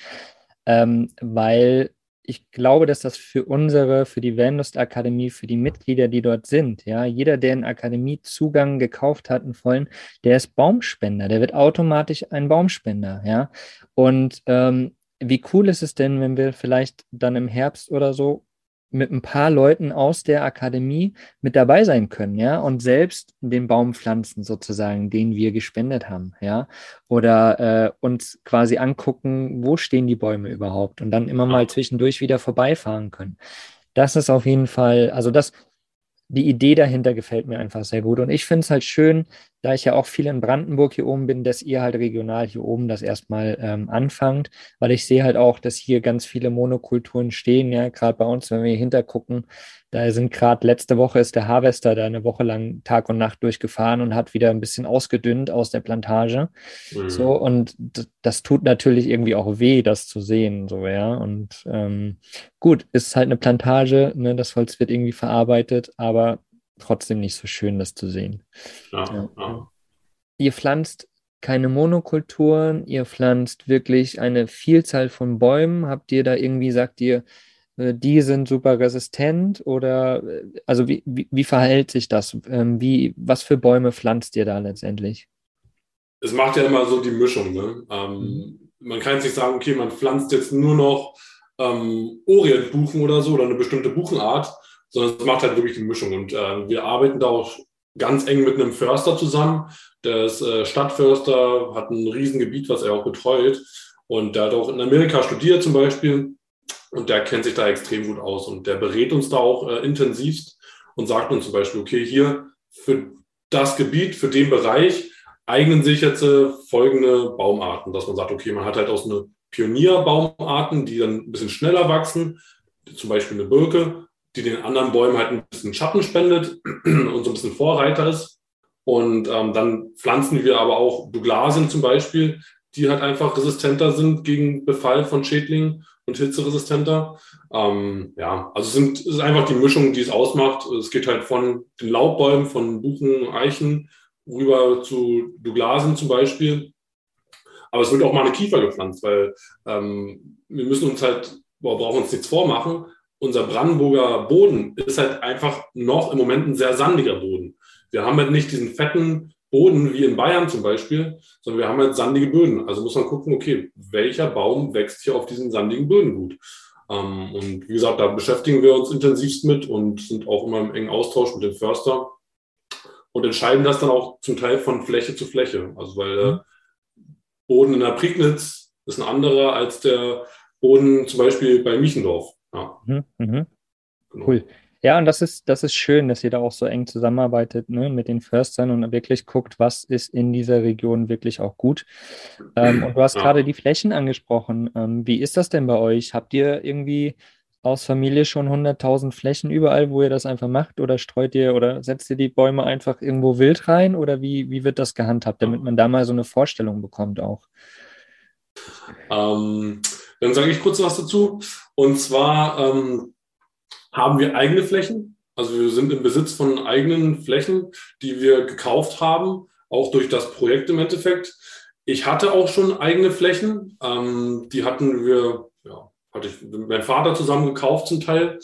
ähm, 0.65 1.13
weil 1.21 1.91
ich 2.23 2.51
glaube, 2.51 2.85
dass 2.85 2.99
das 2.99 3.15
für 3.15 3.45
unsere, 3.45 4.05
für 4.05 4.19
die 4.19 4.35
Vanlust 4.35 4.77
Akademie, 4.77 5.29
für 5.29 5.47
die 5.47 5.55
Mitglieder, 5.55 6.09
die 6.09 6.21
dort 6.21 6.45
sind, 6.45 6.83
ja, 6.85 7.05
jeder, 7.05 7.37
der 7.37 7.53
einen 7.53 7.63
Akademiezugang 7.63 8.79
gekauft 8.79 9.29
hat, 9.29 9.43
einen 9.43 9.53
vollen, 9.53 9.87
der 10.25 10.35
ist 10.35 10.53
Baumspender, 10.53 11.29
der 11.29 11.39
wird 11.39 11.53
automatisch 11.53 12.25
ein 12.29 12.49
Baumspender, 12.49 13.23
ja. 13.25 13.49
Und 13.93 14.41
ähm, 14.45 14.96
wie 15.19 15.43
cool 15.53 15.69
ist 15.69 15.81
es 15.81 15.95
denn, 15.95 16.19
wenn 16.19 16.37
wir 16.37 16.53
vielleicht 16.53 17.05
dann 17.11 17.35
im 17.35 17.47
Herbst 17.47 17.91
oder 17.91 18.13
so 18.13 18.45
mit 18.89 19.11
ein 19.11 19.21
paar 19.21 19.49
Leuten 19.49 19.91
aus 19.91 20.23
der 20.23 20.43
Akademie 20.43 21.13
mit 21.41 21.55
dabei 21.55 21.83
sein 21.83 22.07
können, 22.09 22.35
ja, 22.35 22.59
und 22.59 22.81
selbst 22.81 23.35
den 23.41 23.67
Baum 23.67 23.93
pflanzen 23.93 24.43
sozusagen, 24.43 25.09
den 25.09 25.35
wir 25.35 25.51
gespendet 25.51 26.09
haben, 26.09 26.33
ja, 26.39 26.67
oder 27.07 27.59
äh, 27.59 27.91
uns 27.99 28.39
quasi 28.45 28.77
angucken, 28.77 29.63
wo 29.65 29.75
stehen 29.77 30.07
die 30.07 30.15
Bäume 30.15 30.49
überhaupt? 30.49 31.01
Und 31.01 31.11
dann 31.11 31.27
immer 31.27 31.45
mal 31.45 31.67
zwischendurch 31.67 32.21
wieder 32.21 32.39
vorbeifahren 32.39 33.11
können. 33.11 33.37
Das 33.93 34.15
ist 34.15 34.29
auf 34.29 34.45
jeden 34.45 34.67
Fall, 34.67 35.09
also 35.11 35.31
das, 35.31 35.51
die 36.29 36.47
Idee 36.47 36.75
dahinter 36.75 37.13
gefällt 37.13 37.47
mir 37.47 37.57
einfach 37.59 37.85
sehr 37.85 38.01
gut. 38.01 38.19
Und 38.19 38.29
ich 38.29 38.45
finde 38.45 38.61
es 38.61 38.69
halt 38.71 38.83
schön, 38.83 39.25
da 39.61 39.73
ich 39.73 39.85
ja 39.85 39.93
auch 39.93 40.05
viel 40.05 40.27
in 40.27 40.41
Brandenburg 40.41 40.93
hier 40.93 41.07
oben 41.07 41.25
bin, 41.25 41.43
dass 41.43 41.61
ihr 41.61 41.81
halt 41.81 41.95
regional 41.95 42.47
hier 42.47 42.63
oben 42.63 42.87
das 42.87 43.01
erstmal 43.01 43.57
ähm, 43.61 43.89
anfangt, 43.89 44.49
weil 44.79 44.91
ich 44.91 45.05
sehe 45.05 45.23
halt 45.23 45.37
auch, 45.37 45.59
dass 45.59 45.75
hier 45.77 46.01
ganz 46.01 46.25
viele 46.25 46.49
Monokulturen 46.49 47.31
stehen, 47.31 47.71
ja, 47.71 47.89
gerade 47.89 48.17
bei 48.17 48.25
uns, 48.25 48.51
wenn 48.51 48.63
wir 48.63 48.69
hier 48.71 48.79
hintergucken, 48.79 49.45
da 49.91 50.11
sind 50.11 50.31
gerade 50.31 50.67
letzte 50.67 50.97
Woche 50.97 51.19
ist 51.19 51.35
der 51.35 51.47
Harvester 51.47 51.95
da 51.95 52.05
eine 52.05 52.23
Woche 52.23 52.43
lang 52.43 52.81
Tag 52.83 53.07
und 53.07 53.17
Nacht 53.17 53.41
durchgefahren 53.41 54.01
und 54.01 54.13
hat 54.13 54.33
wieder 54.33 54.49
ein 54.49 54.59
bisschen 54.59 54.85
ausgedünnt 54.85 55.49
aus 55.49 55.69
der 55.69 55.79
Plantage. 55.79 56.49
Mhm. 56.91 57.09
So, 57.09 57.31
und 57.33 57.75
das 58.21 58.43
tut 58.43 58.63
natürlich 58.63 59.07
irgendwie 59.07 59.35
auch 59.35 59.59
weh, 59.59 59.81
das 59.81 60.07
zu 60.07 60.19
sehen, 60.19 60.67
so, 60.67 60.85
ja. 60.87 61.13
Und 61.13 61.63
ähm, 61.67 62.17
gut, 62.59 62.85
ist 62.91 63.15
halt 63.15 63.27
eine 63.27 63.37
Plantage, 63.37 64.11
ne, 64.15 64.35
das 64.35 64.55
Holz 64.55 64.79
wird 64.79 64.91
irgendwie 64.91 65.13
verarbeitet, 65.13 65.91
aber 65.95 66.39
trotzdem 66.79 67.21
nicht 67.21 67.35
so 67.35 67.47
schön, 67.47 67.79
das 67.79 67.95
zu 67.95 68.09
sehen. 68.09 68.43
Ja, 68.91 69.29
ja. 69.37 69.67
Ihr 70.37 70.51
pflanzt 70.51 71.07
keine 71.41 71.69
Monokulturen, 71.69 72.85
ihr 72.87 73.05
pflanzt 73.05 73.67
wirklich 73.67 74.19
eine 74.19 74.47
Vielzahl 74.47 75.09
von 75.09 75.39
Bäumen. 75.39 75.85
Habt 75.85 76.11
ihr 76.11 76.23
da 76.23 76.35
irgendwie, 76.35 76.71
sagt 76.71 76.99
ihr, 76.99 77.23
die 77.77 78.21
sind 78.21 78.47
super 78.47 78.79
resistent 78.79 79.61
oder 79.65 80.23
äh, 80.23 80.43
also 80.65 80.87
wie, 80.87 81.03
wie, 81.05 81.27
wie 81.29 81.43
verhält 81.43 81.91
sich 81.91 82.07
das? 82.07 82.35
Ähm, 82.49 82.81
wie, 82.81 83.13
was 83.15 83.43
für 83.43 83.57
Bäume 83.57 83.91
pflanzt 83.91 84.35
ihr 84.35 84.45
da 84.45 84.59
letztendlich? 84.59 85.27
Es 86.19 86.33
macht 86.33 86.57
ja 86.57 86.63
immer 86.63 86.85
so 86.87 87.01
die 87.01 87.11
Mischung. 87.11 87.53
Ne? 87.53 87.83
Ähm, 87.89 88.19
mhm. 88.19 88.69
Man 88.79 88.99
kann 88.99 89.13
jetzt 89.13 89.23
nicht 89.23 89.35
sagen, 89.35 89.55
okay, 89.55 89.75
man 89.75 89.91
pflanzt 89.91 90.31
jetzt 90.31 90.51
nur 90.51 90.75
noch 90.75 91.15
ähm, 91.59 92.21
Orientbuchen 92.25 93.01
oder 93.01 93.21
so 93.21 93.33
oder 93.33 93.43
eine 93.43 93.55
bestimmte 93.55 93.89
Buchenart, 93.89 94.51
sondern 94.89 95.15
es 95.19 95.25
macht 95.25 95.43
halt 95.43 95.55
wirklich 95.55 95.75
die 95.77 95.83
Mischung. 95.83 96.13
Und 96.13 96.33
äh, 96.33 96.67
wir 96.67 96.83
arbeiten 96.83 97.19
da 97.19 97.27
auch 97.27 97.57
ganz 97.97 98.27
eng 98.27 98.43
mit 98.43 98.55
einem 98.55 98.71
Förster 98.71 99.17
zusammen. 99.17 99.69
Der 100.03 100.25
ist 100.25 100.41
äh, 100.41 100.65
Stadtförster, 100.65 101.73
hat 101.75 101.91
ein 101.91 102.07
Riesengebiet, 102.07 102.69
was 102.69 102.81
er 102.81 102.93
auch 102.93 103.03
betreut. 103.03 103.61
Und 104.07 104.35
der 104.35 104.45
hat 104.45 104.53
auch 104.53 104.69
in 104.69 104.81
Amerika 104.81 105.21
studiert 105.21 105.61
zum 105.61 105.73
Beispiel. 105.73 106.36
Und 106.97 107.09
der 107.09 107.23
kennt 107.23 107.43
sich 107.43 107.53
da 107.53 107.67
extrem 107.67 108.07
gut 108.07 108.17
aus. 108.17 108.47
Und 108.47 108.65
der 108.65 108.75
berät 108.75 109.13
uns 109.13 109.29
da 109.29 109.37
auch 109.37 109.69
äh, 109.69 109.85
intensivst 109.85 110.59
und 110.95 111.05
sagt 111.05 111.31
uns 111.31 111.45
zum 111.45 111.53
Beispiel, 111.53 111.79
okay, 111.79 112.03
hier 112.03 112.47
für 112.71 113.11
das 113.51 113.77
Gebiet, 113.77 114.15
für 114.15 114.29
den 114.29 114.49
Bereich 114.49 115.11
eignen 115.45 115.83
sich 115.83 116.01
jetzt 116.01 116.23
äh, 116.23 116.49
folgende 116.71 117.29
Baumarten, 117.37 117.93
dass 117.93 118.07
man 118.07 118.15
sagt, 118.15 118.31
okay, 118.31 118.51
man 118.51 118.65
hat 118.65 118.77
halt 118.77 118.89
aus 118.89 119.05
eine 119.05 119.25
Pionierbaumarten, 119.51 120.87
die 120.87 120.97
dann 120.97 121.17
ein 121.17 121.31
bisschen 121.31 121.49
schneller 121.49 121.87
wachsen, 121.87 122.41
zum 122.95 123.11
Beispiel 123.11 123.39
eine 123.39 123.47
Birke, 123.47 124.07
die 124.35 124.41
den 124.41 124.63
anderen 124.63 124.91
Bäumen 124.91 125.19
halt 125.19 125.29
ein 125.29 125.43
bisschen 125.51 125.75
Schatten 125.75 126.01
spendet 126.01 126.59
und 126.83 127.23
so 127.23 127.29
ein 127.29 127.33
bisschen 127.33 127.53
Vorreiter 127.53 128.09
ist. 128.09 128.39
Und 128.85 129.27
ähm, 129.27 129.53
dann 129.53 129.91
pflanzen 129.97 130.43
wir 130.43 130.59
aber 130.59 130.77
auch 130.77 131.11
Douglasien 131.11 131.69
zum 131.69 131.81
Beispiel, 131.81 132.41
die 132.75 132.89
halt 132.89 133.03
einfach 133.03 133.37
resistenter 133.37 133.91
sind 133.91 134.23
gegen 134.23 134.65
Befall 134.65 135.05
von 135.05 135.23
Schädlingen 135.23 135.85
und 136.07 136.17
hitzeresistenter. 136.17 137.19
Ähm, 137.51 138.13
ja, 138.15 138.51
also 138.55 138.69
sind, 138.69 138.99
es 138.99 139.05
ist 139.05 139.19
einfach 139.19 139.45
die 139.45 139.55
Mischung, 139.55 139.93
die 139.93 140.01
es 140.01 140.09
ausmacht. 140.09 140.65
Es 140.79 140.89
geht 140.89 141.05
halt 141.05 141.25
von 141.25 141.65
den 141.81 141.89
Laubbäumen, 141.89 142.45
von 142.45 142.81
Buchen, 142.81 143.27
Eichen 143.29 143.89
rüber 144.25 144.81
zu 144.83 145.33
Douglasen 145.39 145.95
zum 145.95 146.07
Beispiel. 146.07 146.71
Aber 147.71 147.83
es 147.83 147.91
wird 147.91 148.01
auch 148.03 148.13
mal 148.13 148.21
eine 148.21 148.31
Kiefer 148.31 148.61
gepflanzt, 148.61 149.03
weil 149.03 149.35
ähm, 149.65 150.39
wir 150.47 150.65
müssen 150.65 150.89
uns 150.89 151.01
halt, 151.01 151.37
wir 151.59 151.75
brauchen 151.75 152.03
uns 152.03 152.11
nichts 152.11 152.27
vormachen. 152.27 152.85
Unser 153.19 153.45
Brandenburger 153.45 154.27
Boden 154.27 154.75
ist 154.77 154.97
halt 154.97 155.21
einfach 155.21 155.65
noch 155.73 156.13
im 156.13 156.17
Moment 156.17 156.47
ein 156.47 156.55
sehr 156.55 156.77
sandiger 156.77 157.19
Boden. 157.19 157.57
Wir 157.91 158.05
haben 158.05 158.17
halt 158.17 158.31
nicht 158.31 158.51
diesen 158.51 158.75
fetten 158.75 159.33
Boden 159.49 159.93
wie 159.93 160.03
in 160.03 160.17
Bayern 160.17 160.49
zum 160.49 160.61
Beispiel, 160.61 161.19
sondern 161.41 161.61
wir 161.61 161.69
haben 161.69 161.79
halt 161.79 161.95
sandige 161.95 162.27
Böden. 162.27 162.67
Also 162.67 162.81
muss 162.81 162.95
man 162.95 163.05
gucken, 163.05 163.33
okay, 163.33 163.71
welcher 163.75 164.29
Baum 164.29 164.73
wächst 164.73 165.03
hier 165.03 165.15
auf 165.15 165.25
diesen 165.25 165.51
sandigen 165.51 165.87
Böden 165.87 166.15
gut? 166.15 166.37
Ähm, 166.89 167.33
und 167.33 167.69
wie 167.69 167.73
gesagt, 167.73 167.99
da 167.99 168.07
beschäftigen 168.07 168.61
wir 168.61 168.75
uns 168.75 168.91
intensivst 168.91 169.45
mit 169.45 169.67
und 169.67 170.01
sind 170.01 170.27
auch 170.27 170.45
immer 170.45 170.59
im 170.59 170.75
engen 170.75 170.89
Austausch 170.89 171.33
mit 171.35 171.43
dem 171.43 171.53
Förster 171.53 172.11
und 173.11 173.25
entscheiden 173.25 173.63
das 173.63 173.79
dann 173.79 173.89
auch 173.89 174.19
zum 174.21 174.37
Teil 174.37 174.57
von 174.57 174.83
Fläche 174.83 175.15
zu 175.15 175.25
Fläche. 175.25 175.73
Also 175.77 175.97
weil 175.97 176.15
der 176.15 176.45
mhm. 176.95 177.15
Boden 177.47 177.73
in 177.73 177.79
der 177.79 177.91
Prignitz 177.91 178.73
ist 178.85 178.99
ein 178.99 179.07
anderer 179.07 179.53
als 179.53 179.79
der 179.79 180.25
Boden 180.59 181.07
zum 181.07 181.19
Beispiel 181.19 181.63
bei 181.63 181.77
Miechendorf. 181.77 182.33
Ja. 182.53 182.81
Mhm, 182.85 183.03
mh. 183.17 183.47
genau. 184.11 184.27
Cool. 184.27 184.45
Ja, 184.83 184.97
und 184.99 185.05
das 185.05 185.21
ist, 185.21 185.49
das 185.49 185.63
ist 185.63 185.73
schön, 185.73 186.07
dass 186.07 186.23
ihr 186.23 186.29
da 186.29 186.37
auch 186.37 186.51
so 186.51 186.65
eng 186.67 186.85
zusammenarbeitet 186.85 187.69
ne, 187.69 187.89
mit 187.89 188.07
den 188.07 188.21
Förstern 188.21 188.69
und 188.69 188.91
wirklich 188.91 189.25
guckt, 189.25 189.59
was 189.59 189.83
ist 189.83 190.13
in 190.13 190.33
dieser 190.33 190.61
Region 190.61 191.09
wirklich 191.09 191.39
auch 191.39 191.57
gut. 191.57 191.85
Ähm, 192.55 192.83
und 192.83 192.95
du 192.95 193.01
hast 193.01 193.15
ja. 193.15 193.21
gerade 193.21 193.43
die 193.43 193.53
Flächen 193.53 193.91
angesprochen. 193.91 194.69
Ähm, 194.75 195.07
wie 195.07 195.19
ist 195.19 195.35
das 195.35 195.49
denn 195.49 195.65
bei 195.65 195.77
euch? 195.77 196.13
Habt 196.13 196.33
ihr 196.33 196.63
irgendwie 196.63 197.15
aus 197.63 197.85
Familie 197.85 198.25
schon 198.25 198.47
100.000 198.47 199.11
Flächen 199.11 199.49
überall, 199.49 199.89
wo 199.89 200.03
ihr 200.03 200.09
das 200.09 200.25
einfach 200.27 200.47
macht? 200.47 200.79
Oder 200.79 200.99
streut 200.99 201.33
ihr 201.33 201.55
oder 201.55 201.83
setzt 201.83 202.09
ihr 202.11 202.15
die 202.15 202.29
Bäume 202.29 202.63
einfach 202.63 203.01
irgendwo 203.01 203.39
wild 203.39 203.67
rein? 203.67 203.95
Oder 203.95 204.21
wie, 204.21 204.49
wie 204.51 204.63
wird 204.63 204.77
das 204.77 204.93
gehandhabt, 204.93 205.41
damit 205.41 205.63
man 205.63 205.75
da 205.75 205.87
mal 205.87 206.05
so 206.05 206.13
eine 206.13 206.23
Vorstellung 206.23 206.81
bekommt 206.81 207.19
auch? 207.19 207.41
Ähm, 209.09 209.81
dann 210.19 210.33
sage 210.33 210.51
ich 210.51 210.61
kurz 210.61 210.81
was 210.81 210.97
dazu. 210.97 211.39
Und 211.75 211.99
zwar 211.99 212.59
ähm, 212.59 213.13
haben 213.97 214.19
wir 214.19 214.35
eigene 214.35 214.63
Flächen. 214.63 215.17
Also 215.35 215.59
wir 215.59 215.69
sind 215.69 215.91
im 215.91 216.03
Besitz 216.03 216.33
von 216.33 216.65
eigenen 216.65 217.21
Flächen, 217.21 217.71
die 218.01 218.21
wir 218.21 218.45
gekauft 218.45 219.01
haben, 219.01 219.47
auch 219.69 219.91
durch 219.91 220.09
das 220.09 220.33
Projekt 220.33 220.69
im 220.69 220.79
Endeffekt. 220.79 221.35
Ich 221.85 222.05
hatte 222.05 222.33
auch 222.33 222.47
schon 222.47 222.77
eigene 222.79 223.11
Flächen. 223.11 223.77
Ähm, 223.81 224.49
die 224.51 224.63
hatten 224.63 225.05
wir, 225.05 225.49
ja, 225.63 225.91
hatte 226.13 226.27
ich 226.27 226.41
mit 226.41 226.67
meinem 226.67 226.83
Vater 226.83 227.13
zusammen 227.13 227.47
gekauft 227.47 227.87
zum 227.87 228.01
Teil. 228.01 228.39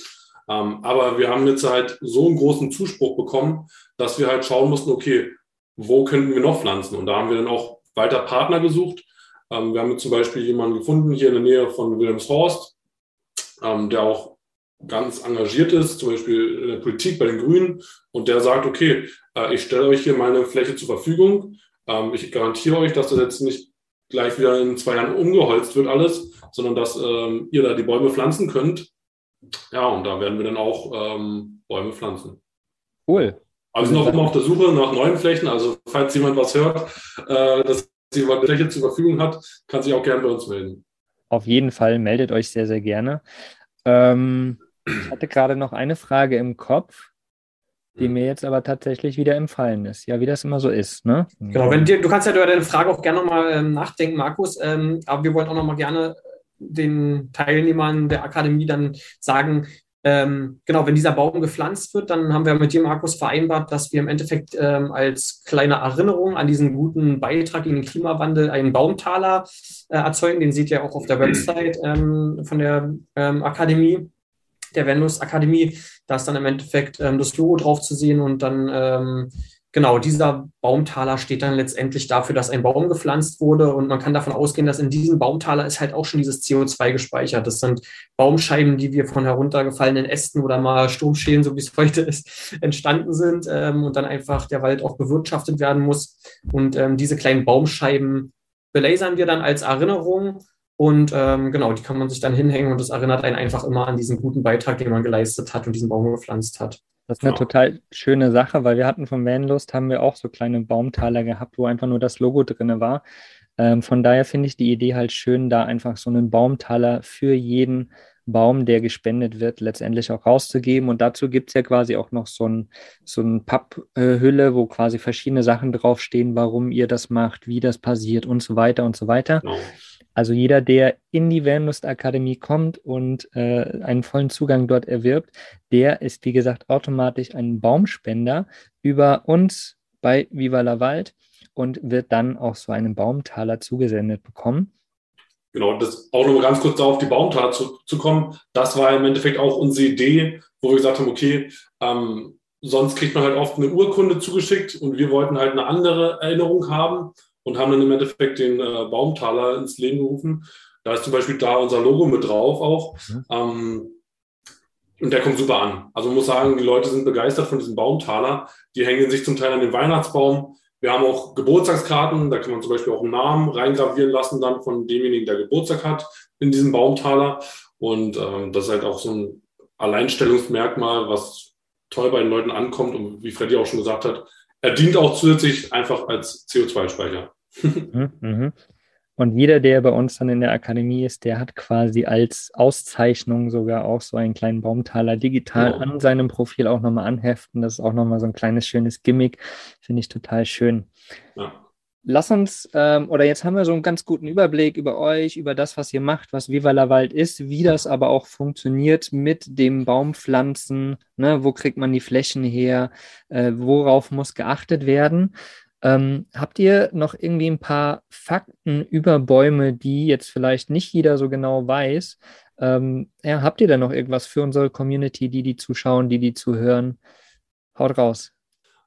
Ähm, 0.50 0.84
aber 0.84 1.18
wir 1.18 1.30
haben 1.30 1.48
jetzt 1.48 1.64
halt 1.64 1.98
so 2.02 2.28
einen 2.28 2.38
großen 2.38 2.72
Zuspruch 2.72 3.16
bekommen, 3.16 3.68
dass 3.98 4.20
wir 4.20 4.28
halt 4.28 4.46
schauen 4.46 4.70
mussten, 4.70 4.92
okay, 4.92 5.32
wo 5.76 6.04
könnten 6.04 6.34
wir 6.34 6.42
noch 6.42 6.62
pflanzen? 6.62 6.98
Und 6.98 7.06
da 7.06 7.16
haben 7.16 7.30
wir 7.30 7.38
dann 7.38 7.48
auch 7.48 7.80
weiter 7.96 8.20
Partner 8.20 8.60
gesucht. 8.60 9.04
Ähm, 9.50 9.74
wir 9.74 9.82
haben 9.82 9.98
zum 9.98 10.12
Beispiel 10.12 10.44
jemanden 10.44 10.80
gefunden 10.80 11.14
hier 11.14 11.30
in 11.30 11.36
der 11.36 11.44
Nähe 11.44 11.70
von 11.70 11.98
Wilhelmshorst, 12.00 12.76
ähm, 13.62 13.90
der 13.90 14.04
auch 14.04 14.33
ganz 14.86 15.26
engagiert 15.26 15.72
ist, 15.74 16.00
zum 16.00 16.12
Beispiel 16.12 16.60
in 16.60 16.68
der 16.70 16.78
Politik 16.78 17.20
bei 17.20 17.26
den 17.26 17.40
Grünen, 17.40 17.82
und 18.12 18.28
der 18.28 18.42
sagt, 18.42 18.66
okay, 18.66 19.08
äh, 19.36 19.54
ich 19.54 19.64
stelle 19.64 19.88
euch 19.88 20.04
hier 20.04 20.16
meine 20.16 20.46
Fläche 20.46 20.76
zur 20.76 20.88
Verfügung. 20.88 21.56
Ähm, 21.88 22.14
ich 22.14 22.32
garantiere 22.32 22.78
euch, 22.78 22.94
dass 22.94 23.10
das 23.10 23.20
jetzt 23.20 23.42
nicht 23.42 23.72
gleich 24.10 24.38
wieder 24.38 24.62
in 24.62 24.78
zwei 24.78 24.96
Jahren 24.96 25.16
umgeholzt 25.16 25.76
wird 25.76 25.88
alles, 25.88 26.32
sondern 26.52 26.76
dass 26.76 26.96
ähm, 26.96 27.50
ihr 27.52 27.64
da 27.64 27.74
die 27.74 27.84
Bäume 27.84 28.10
pflanzen 28.10 28.50
könnt. 28.50 28.90
Ja, 29.72 29.88
und 29.88 30.04
da 30.04 30.20
werden 30.20 30.38
wir 30.38 30.46
dann 30.46 30.58
auch 30.58 30.92
ähm, 31.16 31.64
Bäume 31.68 31.94
pflanzen. 31.94 32.42
Cool. 33.08 33.42
Also 33.74 33.94
noch 33.94 34.08
immer 34.08 34.22
auf 34.22 34.32
der 34.32 34.42
Suche 34.42 34.72
nach 34.72 34.94
neuen 34.94 35.18
Flächen. 35.18 35.48
Also 35.48 35.78
falls 35.88 36.14
jemand 36.14 36.38
was 36.38 36.54
hört, 36.54 36.90
äh, 37.28 37.64
dass 37.64 37.90
jemand 38.14 38.40
eine 38.40 38.48
Fläche 38.48 38.70
zur 38.70 38.84
Verfügung 38.84 39.20
hat, 39.20 39.44
kann 39.68 39.82
sich 39.82 39.94
auch 39.94 40.04
gerne 40.04 40.22
bei 40.22 40.30
uns 40.30 40.48
melden. 40.48 40.86
Auf 41.30 41.48
jeden 41.48 41.72
Fall 41.72 41.98
meldet 41.98 42.32
euch 42.32 42.50
sehr, 42.50 42.68
sehr 42.68 42.82
gerne. 42.82 43.24
Ähm, 43.86 44.60
ich 44.86 45.12
hatte 45.12 45.28
gerade 45.28 45.56
noch 45.56 45.74
eine 45.74 45.96
Frage 45.96 46.38
im 46.38 46.58
Kopf, 46.58 47.10
die 47.96 48.10
mir 48.10 48.26
jetzt 48.26 48.44
aber 48.44 48.64
tatsächlich 48.64 49.18
wieder 49.18 49.36
empfallen 49.36 49.86
ist. 49.86 50.08
Ja, 50.08 50.20
wie 50.20 50.26
das 50.26 50.44
immer 50.44 50.60
so 50.60 50.70
ist, 50.70 51.06
ne? 51.06 51.28
Genau, 51.40 51.70
wenn 51.70 51.86
dir, 51.86 52.02
du 52.02 52.10
kannst 52.10 52.26
ja 52.26 52.34
über 52.34 52.48
deine 52.48 52.64
Frage 52.64 52.90
auch 52.90 53.02
gerne 53.02 53.20
nochmal 53.20 53.52
ähm, 53.52 53.74
nachdenken, 53.74 54.18
Markus, 54.18 54.60
ähm, 54.62 55.00
aber 55.06 55.24
wir 55.24 55.34
wollen 55.34 55.48
auch 55.48 55.54
nochmal 55.54 55.76
gerne 55.76 56.16
den 56.58 57.30
Teilnehmern 57.34 58.10
der 58.10 58.24
Akademie 58.24 58.66
dann 58.66 58.96
sagen, 59.20 59.68
ähm, 60.04 60.60
genau, 60.66 60.86
wenn 60.86 60.96
dieser 60.96 61.14
Baum 61.14 61.42
gepflanzt 61.42 61.94
wird, 61.94 62.10
dann 62.10 62.34
haben 62.34 62.46
wir 62.46 62.56
mit 62.56 62.74
dir, 62.74 62.82
Markus, 62.82 63.16
vereinbart, 63.16 63.72
dass 63.72 63.92
wir 63.92 64.02
im 64.02 64.08
Endeffekt 64.08 64.56
ähm, 64.60 64.92
als 64.92 65.44
kleine 65.46 65.76
Erinnerung 65.76 66.36
an 66.36 66.48
diesen 66.48 66.74
guten 66.74 67.20
Beitrag 67.20 67.66
in 67.66 67.76
den 67.76 67.86
Klimawandel 67.86 68.50
einen 68.50 68.74
Baumtaler 68.74 69.46
äh, 69.90 69.98
erzeugen. 69.98 70.40
Den 70.40 70.52
seht 70.52 70.72
ihr 70.72 70.84
auch 70.84 70.96
auf 70.96 71.06
der 71.06 71.20
Website 71.20 71.78
ähm, 71.84 72.42
von 72.44 72.60
der 72.60 72.94
ähm, 73.16 73.44
Akademie 73.44 74.10
der 74.76 74.86
Venus 74.86 75.22
Akademie. 75.22 75.78
Da 76.08 76.16
ist 76.16 76.26
dann 76.26 76.36
im 76.36 76.46
Endeffekt 76.46 77.00
ähm, 77.00 77.18
das 77.18 77.38
Logo 77.38 77.56
drauf 77.58 77.82
zu 77.82 77.96
sehen 77.96 78.20
und 78.20 78.42
dann, 78.42 78.70
ähm, 78.72 79.30
genau, 79.74 80.00
dieser 80.00 80.48
Baumtaler 80.62 81.18
steht 81.18 81.42
dann 81.42 81.56
letztendlich 81.56 82.08
dafür, 82.08 82.34
dass 82.34 82.50
ein 82.50 82.64
Baum 82.64 82.88
gepflanzt 82.88 83.42
wurde 83.42 83.76
und 83.76 83.88
man 83.88 84.00
kann 84.00 84.14
davon 84.14 84.32
ausgehen, 84.32 84.66
dass 84.66 84.80
in 84.80 84.90
diesem 84.90 85.20
Baumtaler 85.20 85.66
ist 85.66 85.82
halt 85.82 85.94
auch 85.94 86.06
schon 86.06 86.20
dieses 86.20 86.42
CO2 86.44 86.94
gespeichert. 86.94 87.46
Das 87.46 87.60
sind 87.60 87.82
Baumscheiben, 88.16 88.78
die 88.78 88.94
wir 88.94 89.06
von 89.06 89.26
heruntergefallenen 89.26 90.06
Ästen 90.06 90.42
oder 90.42 90.60
mal 90.60 90.88
Sturmschälen, 90.88 91.44
so 91.44 91.56
wie 91.56 91.60
es 91.60 91.74
heute 91.78 92.02
ist, 92.02 92.58
entstanden 92.62 93.14
sind 93.14 93.48
ähm, 93.50 93.84
und 93.84 93.98
dann 93.98 94.06
einfach 94.06 94.48
der 94.48 94.62
Wald 94.62 94.82
auch 94.82 94.96
bewirtschaftet 94.96 95.60
werden 95.60 95.84
muss. 95.84 96.20
Und 96.54 96.78
ähm, 96.78 96.96
diese 96.96 97.18
kleinen 97.18 97.44
Baumscheiben 97.44 98.32
belasern 98.72 99.18
wir 99.18 99.26
dann 99.26 99.42
als 99.42 99.64
Erinnerung 99.64 100.40
und 100.78 101.12
ähm, 101.14 101.52
genau, 101.52 101.74
die 101.74 101.84
kann 101.84 101.98
man 101.98 102.10
sich 102.10 102.20
dann 102.20 102.34
hinhängen 102.34 102.72
und 102.72 102.82
das 102.82 102.90
erinnert 102.90 103.24
einen 103.24 103.36
einfach 103.36 103.64
immer 103.64 103.88
an 103.88 103.98
diesen 103.98 104.18
guten 104.18 104.44
Beitrag, 104.44 104.80
den 104.80 104.90
man 104.90 105.04
geleistet 105.04 105.54
hat 105.54 105.68
und 105.68 105.74
diesen 105.74 105.90
Baum 105.90 106.12
gepflanzt 106.12 106.60
hat. 106.60 106.82
Das 107.08 107.18
ist 107.18 107.24
eine 107.24 107.34
genau. 107.34 107.40
total 107.40 107.82
schöne 107.92 108.32
Sache, 108.32 108.64
weil 108.64 108.78
wir 108.78 108.88
hatten 108.88 109.08
vom 109.08 109.26
Vanlust, 109.26 109.74
haben 109.74 109.90
wir 109.90 110.02
auch 110.02 110.16
so 110.16 110.30
kleine 110.30 110.62
Baumtaler 110.62 111.24
gehabt, 111.24 111.58
wo 111.58 111.66
einfach 111.66 111.88
nur 111.88 112.00
das 112.00 112.20
Logo 112.20 112.44
drin 112.44 112.80
war. 112.80 113.04
Ähm, 113.58 113.82
von 113.82 114.04
daher 114.04 114.26
finde 114.26 114.48
ich 114.48 114.58
die 114.58 114.72
Idee 114.72 114.96
halt 114.96 115.12
schön, 115.12 115.50
da 115.50 115.64
einfach 115.64 115.98
so 115.98 116.10
einen 116.10 116.30
Baumtaler 116.30 117.04
für 117.04 117.34
jeden 117.34 117.92
Baum, 118.26 118.66
der 118.66 118.80
gespendet 118.80 119.40
wird, 119.42 119.60
letztendlich 119.60 120.12
auch 120.12 120.26
rauszugeben. 120.26 120.90
Und 120.90 121.02
dazu 121.02 121.30
gibt 121.30 121.50
es 121.50 121.54
ja 121.56 121.62
quasi 121.62 121.98
auch 121.98 122.12
noch 122.12 122.28
so 122.28 122.48
ein, 122.48 122.70
so 123.04 123.22
ein 123.22 123.46
Papphülle, 123.46 124.56
wo 124.56 124.66
quasi 124.66 124.98
verschiedene 124.98 125.44
Sachen 125.44 125.74
draufstehen, 125.74 126.36
warum 126.36 126.72
ihr 126.72 126.88
das 126.88 127.10
macht, 127.10 127.48
wie 127.48 127.60
das 127.60 127.78
passiert 127.78 128.26
und 128.26 128.42
so 128.42 128.56
weiter 128.56 128.86
und 128.86 128.96
so 128.96 129.08
weiter. 129.08 129.42
Genau. 129.42 129.58
Also 130.14 130.34
jeder, 130.34 130.62
der 130.62 130.98
in 131.12 131.30
die 131.30 131.46
Vanlust 131.46 131.86
Akademie 131.86 132.36
kommt 132.36 132.78
und 132.78 133.28
äh, 133.36 133.82
einen 133.82 134.04
vollen 134.04 134.30
Zugang 134.30 134.68
dort 134.68 134.86
erwirbt, 134.86 135.32
der 135.72 136.02
ist, 136.02 136.24
wie 136.26 136.34
gesagt, 136.34 136.70
automatisch 136.70 137.34
ein 137.34 137.60
Baumspender 137.60 138.48
über 138.82 139.24
uns 139.26 139.78
bei 140.02 140.28
Viva 140.30 140.62
la 140.62 140.80
Wald 140.80 141.16
und 141.54 141.80
wird 141.82 142.12
dann 142.12 142.38
auch 142.38 142.56
so 142.56 142.72
einen 142.72 142.94
Baumtaler 142.94 143.60
zugesendet 143.60 144.24
bekommen. 144.24 144.74
Genau, 145.52 145.78
das 145.78 146.10
auch 146.12 146.26
nochmal 146.26 146.42
ganz 146.42 146.60
kurz 146.60 146.78
darauf, 146.78 146.98
die 146.98 147.06
Baumtaler 147.06 147.52
zu, 147.52 147.80
zu 147.86 147.98
kommen. 147.98 148.38
Das 148.54 148.78
war 148.78 148.96
im 148.96 149.06
Endeffekt 149.06 149.38
auch 149.38 149.58
unsere 149.58 149.88
Idee, 149.88 150.42
wo 150.62 150.70
wir 150.70 150.78
gesagt 150.78 151.00
haben, 151.00 151.10
okay, 151.10 151.52
ähm, 151.80 152.40
sonst 152.62 152.96
kriegt 152.96 153.14
man 153.14 153.24
halt 153.24 153.38
oft 153.38 153.58
eine 153.58 153.70
Urkunde 153.70 154.20
zugeschickt 154.20 154.76
und 154.76 154.98
wir 154.98 155.12
wollten 155.12 155.38
halt 155.38 155.52
eine 155.52 155.66
andere 155.66 156.20
Erinnerung 156.22 156.70
haben 156.70 157.14
und 157.44 157.58
haben 157.58 157.72
dann 157.72 157.82
im 157.82 157.92
Endeffekt 157.92 158.40
den 158.40 158.60
äh, 158.60 158.86
Baumtaler 158.90 159.58
ins 159.58 159.78
Leben 159.78 160.00
gerufen. 160.00 160.46
Da 160.84 160.94
ist 160.94 161.04
zum 161.04 161.14
Beispiel 161.14 161.38
da 161.38 161.56
unser 161.58 161.82
Logo 161.82 162.06
mit 162.06 162.24
drauf 162.24 162.62
auch. 162.62 162.98
Mhm. 163.10 163.26
Ähm, 163.30 163.90
und 165.02 165.12
der 165.12 165.22
kommt 165.22 165.38
super 165.38 165.62
an. 165.62 165.90
Also 165.94 166.10
man 166.10 166.18
muss 166.18 166.28
sagen, 166.28 166.58
die 166.58 166.64
Leute 166.64 166.90
sind 166.90 167.04
begeistert 167.04 167.48
von 167.48 167.60
diesem 167.60 167.76
Baumtaler. 167.76 168.48
Die 168.76 168.86
hängen 168.86 169.10
sich 169.12 169.26
zum 169.26 169.36
Teil 169.36 169.52
an 169.52 169.60
den 169.60 169.74
Weihnachtsbaum. 169.74 170.56
Wir 170.80 170.94
haben 170.94 171.06
auch 171.06 171.36
Geburtstagskarten, 171.36 172.30
da 172.30 172.40
kann 172.40 172.52
man 172.52 172.62
zum 172.62 172.72
Beispiel 172.72 172.94
auch 172.94 173.02
einen 173.02 173.12
Namen 173.12 173.50
reingravieren 173.50 174.12
lassen 174.12 174.42
dann 174.42 174.64
von 174.64 174.88
demjenigen, 174.88 175.26
der 175.26 175.38
Geburtstag 175.38 175.84
hat 175.84 176.06
in 176.40 176.52
diesem 176.52 176.72
Baumtaler. 176.72 177.40
Und 177.80 178.18
ähm, 178.18 178.52
das 178.52 178.66
ist 178.66 178.72
halt 178.72 178.84
auch 178.84 179.00
so 179.00 179.12
ein 179.12 179.42
Alleinstellungsmerkmal, 179.78 181.10
was 181.10 181.54
toll 181.90 182.12
bei 182.12 182.20
den 182.20 182.30
Leuten 182.30 182.52
ankommt 182.52 182.96
und 182.96 183.24
wie 183.24 183.32
Freddy 183.32 183.56
auch 183.56 183.66
schon 183.66 183.80
gesagt 183.80 184.06
hat, 184.06 184.26
er 184.64 184.72
dient 184.72 184.98
auch 184.98 185.20
zusätzlich 185.20 185.72
einfach 185.74 186.08
als 186.08 186.48
CO2-Speicher. 186.48 187.32
Mhm, 187.62 188.12
mhm. 188.22 188.54
Und 189.16 189.38
jeder, 189.38 189.60
der 189.60 189.82
bei 189.82 189.92
uns 189.92 190.18
dann 190.18 190.30
in 190.30 190.40
der 190.40 190.52
Akademie 190.52 191.06
ist, 191.06 191.24
der 191.26 191.38
hat 191.38 191.56
quasi 191.56 192.06
als 192.06 192.50
Auszeichnung 192.56 193.52
sogar 193.52 193.86
auch 193.86 194.02
so 194.02 194.18
einen 194.18 194.34
kleinen 194.34 194.62
Baumtaler 194.62 195.18
digital 195.18 195.74
genau. 195.74 195.94
an 195.94 196.00
seinem 196.00 196.30
Profil 196.30 196.66
auch 196.66 196.80
nochmal 196.80 197.06
anheften. 197.06 197.62
Das 197.62 197.74
ist 197.74 197.80
auch 197.80 197.94
nochmal 197.94 198.20
so 198.20 198.26
ein 198.26 198.34
kleines, 198.34 198.66
schönes 198.66 199.04
Gimmick. 199.04 199.38
Finde 199.82 200.00
ich 200.00 200.08
total 200.08 200.46
schön. 200.46 200.86
Ja 201.36 201.63
lass 202.04 202.32
uns, 202.32 202.70
ähm, 202.74 203.10
oder 203.10 203.24
jetzt 203.24 203.44
haben 203.44 203.56
wir 203.56 203.66
so 203.66 203.74
einen 203.74 203.82
ganz 203.82 204.06
guten 204.06 204.28
Überblick 204.28 204.78
über 204.78 204.98
euch, 204.98 205.38
über 205.38 205.56
das, 205.56 205.78
was 205.78 205.94
ihr 205.94 206.02
macht, 206.02 206.34
was 206.34 206.50
Viva 206.50 206.72
la 206.72 206.90
Wald 206.90 207.14
ist, 207.14 207.48
wie 207.50 207.64
das 207.64 207.88
aber 207.88 208.10
auch 208.10 208.28
funktioniert 208.28 209.14
mit 209.14 209.46
dem 209.48 209.86
Baumpflanzen, 209.86 210.98
ne? 211.18 211.44
wo 211.44 211.54
kriegt 211.54 211.78
man 211.78 211.94
die 211.94 212.00
Flächen 212.00 212.44
her, 212.44 212.92
äh, 213.30 213.52
worauf 213.56 214.12
muss 214.12 214.34
geachtet 214.34 214.86
werden. 214.86 215.36
Ähm, 215.82 216.28
habt 216.34 216.60
ihr 216.60 216.90
noch 216.94 217.14
irgendwie 217.18 217.50
ein 217.50 217.60
paar 217.60 218.04
Fakten 218.10 218.84
über 218.84 219.20
Bäume, 219.20 219.74
die 219.74 220.08
jetzt 220.08 220.30
vielleicht 220.30 220.70
nicht 220.70 220.94
jeder 220.94 221.18
so 221.18 221.30
genau 221.30 221.68
weiß? 221.68 222.20
Ähm, 222.58 223.12
ja, 223.24 223.42
habt 223.42 223.60
ihr 223.62 223.68
da 223.68 223.78
noch 223.78 223.92
irgendwas 223.92 224.26
für 224.26 224.44
unsere 224.44 224.70
Community, 224.70 225.30
die 225.30 225.44
die 225.44 225.56
zuschauen, 225.56 226.08
die 226.08 226.20
die 226.20 226.34
zuhören? 226.34 227.00
Haut 227.78 227.98
raus. 227.98 228.32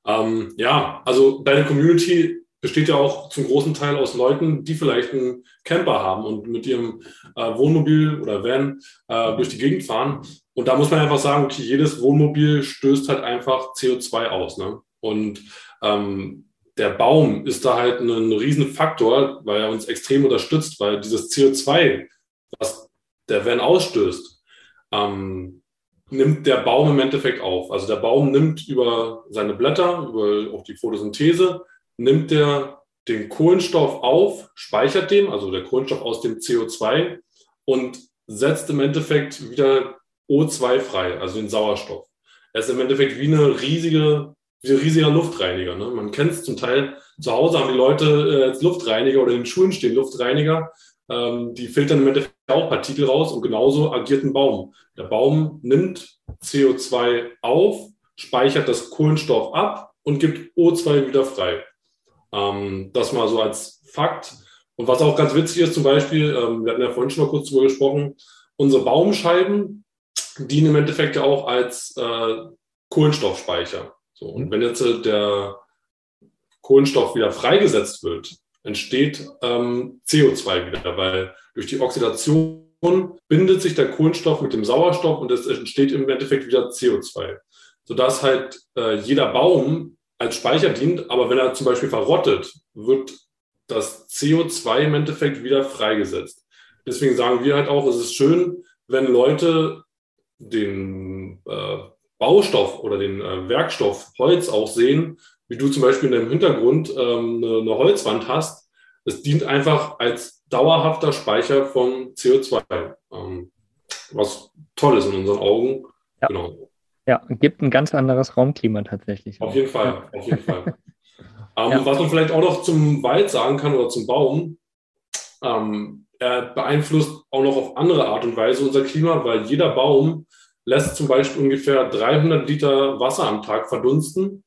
Ähm, 0.07 0.55
ja, 0.57 1.03
also 1.05 1.43
deine 1.43 1.65
Community 1.65 2.46
besteht 2.61 2.89
ja 2.89 2.97
auch 2.97 3.29
zum 3.29 3.47
großen 3.47 3.75
Teil 3.75 3.97
aus 3.97 4.15
Leuten, 4.15 4.65
die 4.65 4.75
vielleicht 4.75 5.13
einen 5.13 5.45
Camper 5.65 6.01
haben 6.01 6.25
und 6.25 6.49
mit 6.49 6.67
ihrem 6.67 7.03
äh, 7.37 7.55
Wohnmobil 7.57 8.21
oder 8.21 8.43
Van 8.43 8.81
äh, 9.09 9.37
durch 9.37 9.49
die 9.49 9.59
Gegend 9.59 9.85
fahren. 9.85 10.23
Und 10.55 10.69
da 10.69 10.77
muss 10.77 10.91
man 10.91 11.01
einfach 11.01 11.19
sagen, 11.19 11.45
okay, 11.45 11.63
jedes 11.63 12.01
Wohnmobil 12.01 12.63
stößt 12.63 13.09
halt 13.09 13.23
einfach 13.23 13.75
CO2 13.75 14.29
aus. 14.29 14.59
Ne? 14.59 14.81
Und 15.01 15.43
ähm, 15.83 16.47
der 16.79 16.91
Baum 16.91 17.47
ist 17.47 17.65
da 17.65 17.77
halt 17.77 18.01
ein, 18.01 18.33
Riesenfaktor, 18.33 19.43
weil 19.45 19.63
er 19.63 19.71
uns 19.71 19.87
extrem 19.87 20.25
unterstützt, 20.25 20.79
weil 20.81 21.01
dieses 21.01 21.31
CO2, 21.31 22.07
was 22.59 22.91
der 23.29 23.45
Van 23.45 23.61
ausstößt, 23.61 24.43
ähm, 24.93 25.63
nimmt 26.11 26.47
der 26.47 26.59
Baum 26.59 26.91
im 26.91 27.01
Endeffekt 27.01 27.41
auf. 27.41 27.71
Also 27.71 27.87
der 27.87 27.97
Baum 27.97 28.31
nimmt 28.31 28.69
über 28.69 29.25
seine 29.31 29.55
Blätter, 29.55 30.07
über 30.09 30.55
auch 30.55 30.63
die 30.63 30.77
Photosynthese, 30.77 31.65
nimmt 31.97 32.31
der 32.31 32.77
den 33.09 33.29
Kohlenstoff 33.29 34.03
auf, 34.03 34.51
speichert 34.55 35.11
den, 35.11 35.29
also 35.29 35.51
der 35.51 35.63
Kohlenstoff 35.63 36.03
aus 36.03 36.23
dem 36.23 36.39
CO2 36.39 37.19
und 37.65 37.99
setzt 38.27 38.69
im 38.71 38.81
Endeffekt 38.81 39.51
wieder 39.51 39.97
O2 40.29 40.81
frei, 40.81 41.19
also 41.21 41.39
den 41.39 41.49
Sauerstoff. 41.49 42.07
Er 42.53 42.61
ist 42.61 42.71
im 42.71 42.81
Endeffekt 42.81 43.19
wie 43.19 43.27
eine 43.27 43.61
riesige, 43.61 44.35
wie 44.63 44.73
ein 44.73 44.79
riesiger 44.79 45.11
Luftreiniger. 45.11 45.77
Ne? 45.77 45.87
Man 45.87 46.11
kennt 46.11 46.33
es 46.33 46.43
zum 46.43 46.57
Teil, 46.57 46.97
zu 47.21 47.31
Hause 47.31 47.59
haben 47.59 47.71
die 47.71 47.79
Leute 47.79 48.55
äh, 48.57 48.63
Luftreiniger 48.63 49.23
oder 49.23 49.33
in 49.33 49.41
den 49.41 49.47
Schulen 49.47 49.73
stehen 49.73 49.95
Luftreiniger. 49.95 50.73
Ähm, 51.09 51.55
die 51.55 51.69
filtern 51.69 51.99
im 51.99 52.09
Endeffekt 52.09 52.35
auch 52.49 52.69
Partikel 52.69 53.05
raus 53.05 53.33
und 53.33 53.43
genauso 53.43 53.93
agiert 53.93 54.25
ein 54.25 54.33
Baum. 54.33 54.75
Der 54.99 55.05
Baum 55.05 55.61
nimmt 55.63 56.19
CO2 56.43 57.31
auf, 57.43 57.89
speichert 58.17 58.69
das 58.69 58.91
Kohlenstoff 58.91 59.55
ab 59.55 59.93
und 60.03 60.19
gibt 60.19 60.57
O2 60.57 61.07
wieder 61.07 61.25
frei. 61.25 61.63
Ähm, 62.37 62.91
das 62.93 63.13
mal 63.13 63.29
so 63.29 63.41
als 63.41 63.83
Fakt. 63.93 64.35
Und 64.77 64.89
was 64.89 65.01
auch 65.01 65.17
ganz 65.17 65.35
witzig 65.35 65.63
ist, 65.63 65.75
zum 65.75 65.83
Beispiel, 65.83 66.37
ähm, 66.37 66.65
wir 66.65 66.73
hatten 66.73 66.83
ja 66.83 66.91
vorhin 66.91 67.11
schon 67.11 67.25
mal 67.25 67.31
kurz 67.31 67.49
drüber 67.49 67.65
gesprochen, 67.65 68.17
unsere 68.57 68.85
Baumscheiben 68.85 69.85
dienen 70.39 70.67
im 70.69 70.77
Endeffekt 70.77 71.17
ja 71.17 71.23
auch 71.23 71.47
als 71.47 71.97
äh, 71.97 72.37
Kohlenstoffspeicher. 72.91 73.95
So, 74.13 74.27
und 74.27 74.51
wenn 74.51 74.63
jetzt 74.63 74.81
äh, 74.83 75.01
der 75.01 75.57
Kohlenstoff 76.61 77.15
wieder 77.15 77.33
freigesetzt 77.33 78.03
wird, 78.03 78.37
entsteht 78.63 79.27
ähm, 79.43 80.01
CO2 80.07 80.67
wieder, 80.67 80.97
weil 80.97 81.35
durch 81.55 81.67
die 81.67 81.81
Oxidation 81.81 82.67
bindet 83.29 83.63
sich 83.63 83.75
der 83.75 83.91
Kohlenstoff 83.91 84.43
mit 84.43 84.53
dem 84.53 84.65
Sauerstoff 84.65 85.21
und 85.21 85.31
es 85.31 85.47
entsteht 85.47 85.93
im 85.93 86.09
Endeffekt 86.09 86.47
wieder 86.47 86.69
CO2. 86.69 87.39
Sodass 87.85 88.23
halt 88.23 88.61
äh, 88.77 88.97
jeder 88.97 89.33
Baum 89.33 89.96
als 90.19 90.37
Speicher 90.37 90.71
dient, 90.71 91.11
aber 91.11 91.29
wenn 91.31 91.39
er 91.39 91.55
zum 91.55 91.67
Beispiel 91.67 91.89
verrottet, 91.89 92.53
wird 92.75 93.13
das 93.67 94.09
CO2 94.09 94.79
im 94.79 94.95
Endeffekt 94.95 95.43
wieder 95.43 95.65
freigesetzt. 95.65 96.47
Deswegen 96.87 97.17
sagen 97.17 97.45
wir 97.45 97.57
halt 97.57 97.69
auch, 97.69 97.87
es 97.87 97.97
ist 97.97 98.15
schön, 98.15 98.65
wenn 98.87 99.07
Leute 99.07 99.83
den 100.39 101.43
äh, 101.47 101.79
Baustoff 102.19 102.81
oder 102.81 102.99
den 102.99 103.21
äh, 103.21 103.49
Werkstoff 103.49 104.13
Holz 104.19 104.49
auch 104.49 104.69
sehen, 104.69 105.19
wie 105.49 105.57
du 105.57 105.69
zum 105.69 105.83
Beispiel 105.83 106.13
in 106.13 106.19
deinem 106.19 106.31
Hintergrund 106.31 106.91
ähm, 106.91 107.43
eine, 107.43 107.59
eine 107.59 107.77
Holzwand 107.77 108.29
hast. 108.29 108.71
Es 109.05 109.23
dient 109.23 109.45
einfach 109.45 109.99
als 109.99 110.45
dauerhafter 110.49 111.13
Speicher 111.13 111.67
von 111.67 112.15
CO2, 112.15 112.95
ähm, 113.13 113.53
was 114.13 114.51
toll 114.77 114.99
ist 114.99 115.07
in 115.07 115.15
unseren 115.15 115.39
Augen. 115.39 115.85
Ja. 116.23 116.29
Genau. 116.29 116.71
Ja, 117.07 117.23
gibt 117.29 117.63
ein 117.63 117.71
ganz 117.71 117.95
anderes 117.95 118.37
Raumklima 118.37 118.83
tatsächlich. 118.83 119.41
Auf 119.41 119.55
jeden 119.55 119.69
Fall, 119.69 120.03
auf 120.13 120.27
jeden 120.27 120.43
Fall. 120.43 120.77
ähm, 121.57 121.71
ja. 121.71 121.87
Was 121.87 121.99
man 121.99 122.11
vielleicht 122.11 122.33
auch 122.33 122.41
noch 122.41 122.63
zum 122.63 123.03
Wald 123.03 123.31
sagen 123.31 123.57
kann 123.57 123.75
oder 123.75 123.89
zum 123.89 124.07
Baum, 124.07 124.59
ähm, 125.43 126.07
er 126.19 126.43
beeinflusst 126.43 127.25
auch 127.31 127.43
noch 127.43 127.57
auf 127.57 127.77
andere 127.77 128.07
Art 128.07 128.25
und 128.25 128.37
Weise 128.37 128.65
unser 128.65 128.83
Klima, 128.85 129.25
weil 129.25 129.45
jeder 129.45 129.75
Baum 129.75 130.27
lässt 130.65 130.97
zum 130.97 131.09
Beispiel 131.09 131.43
ungefähr 131.43 131.89
300 131.89 132.49
Liter 132.49 132.99
Wasser 132.99 133.25
am 133.25 133.43
Tag 133.43 133.69
verdunsten. 133.69 134.43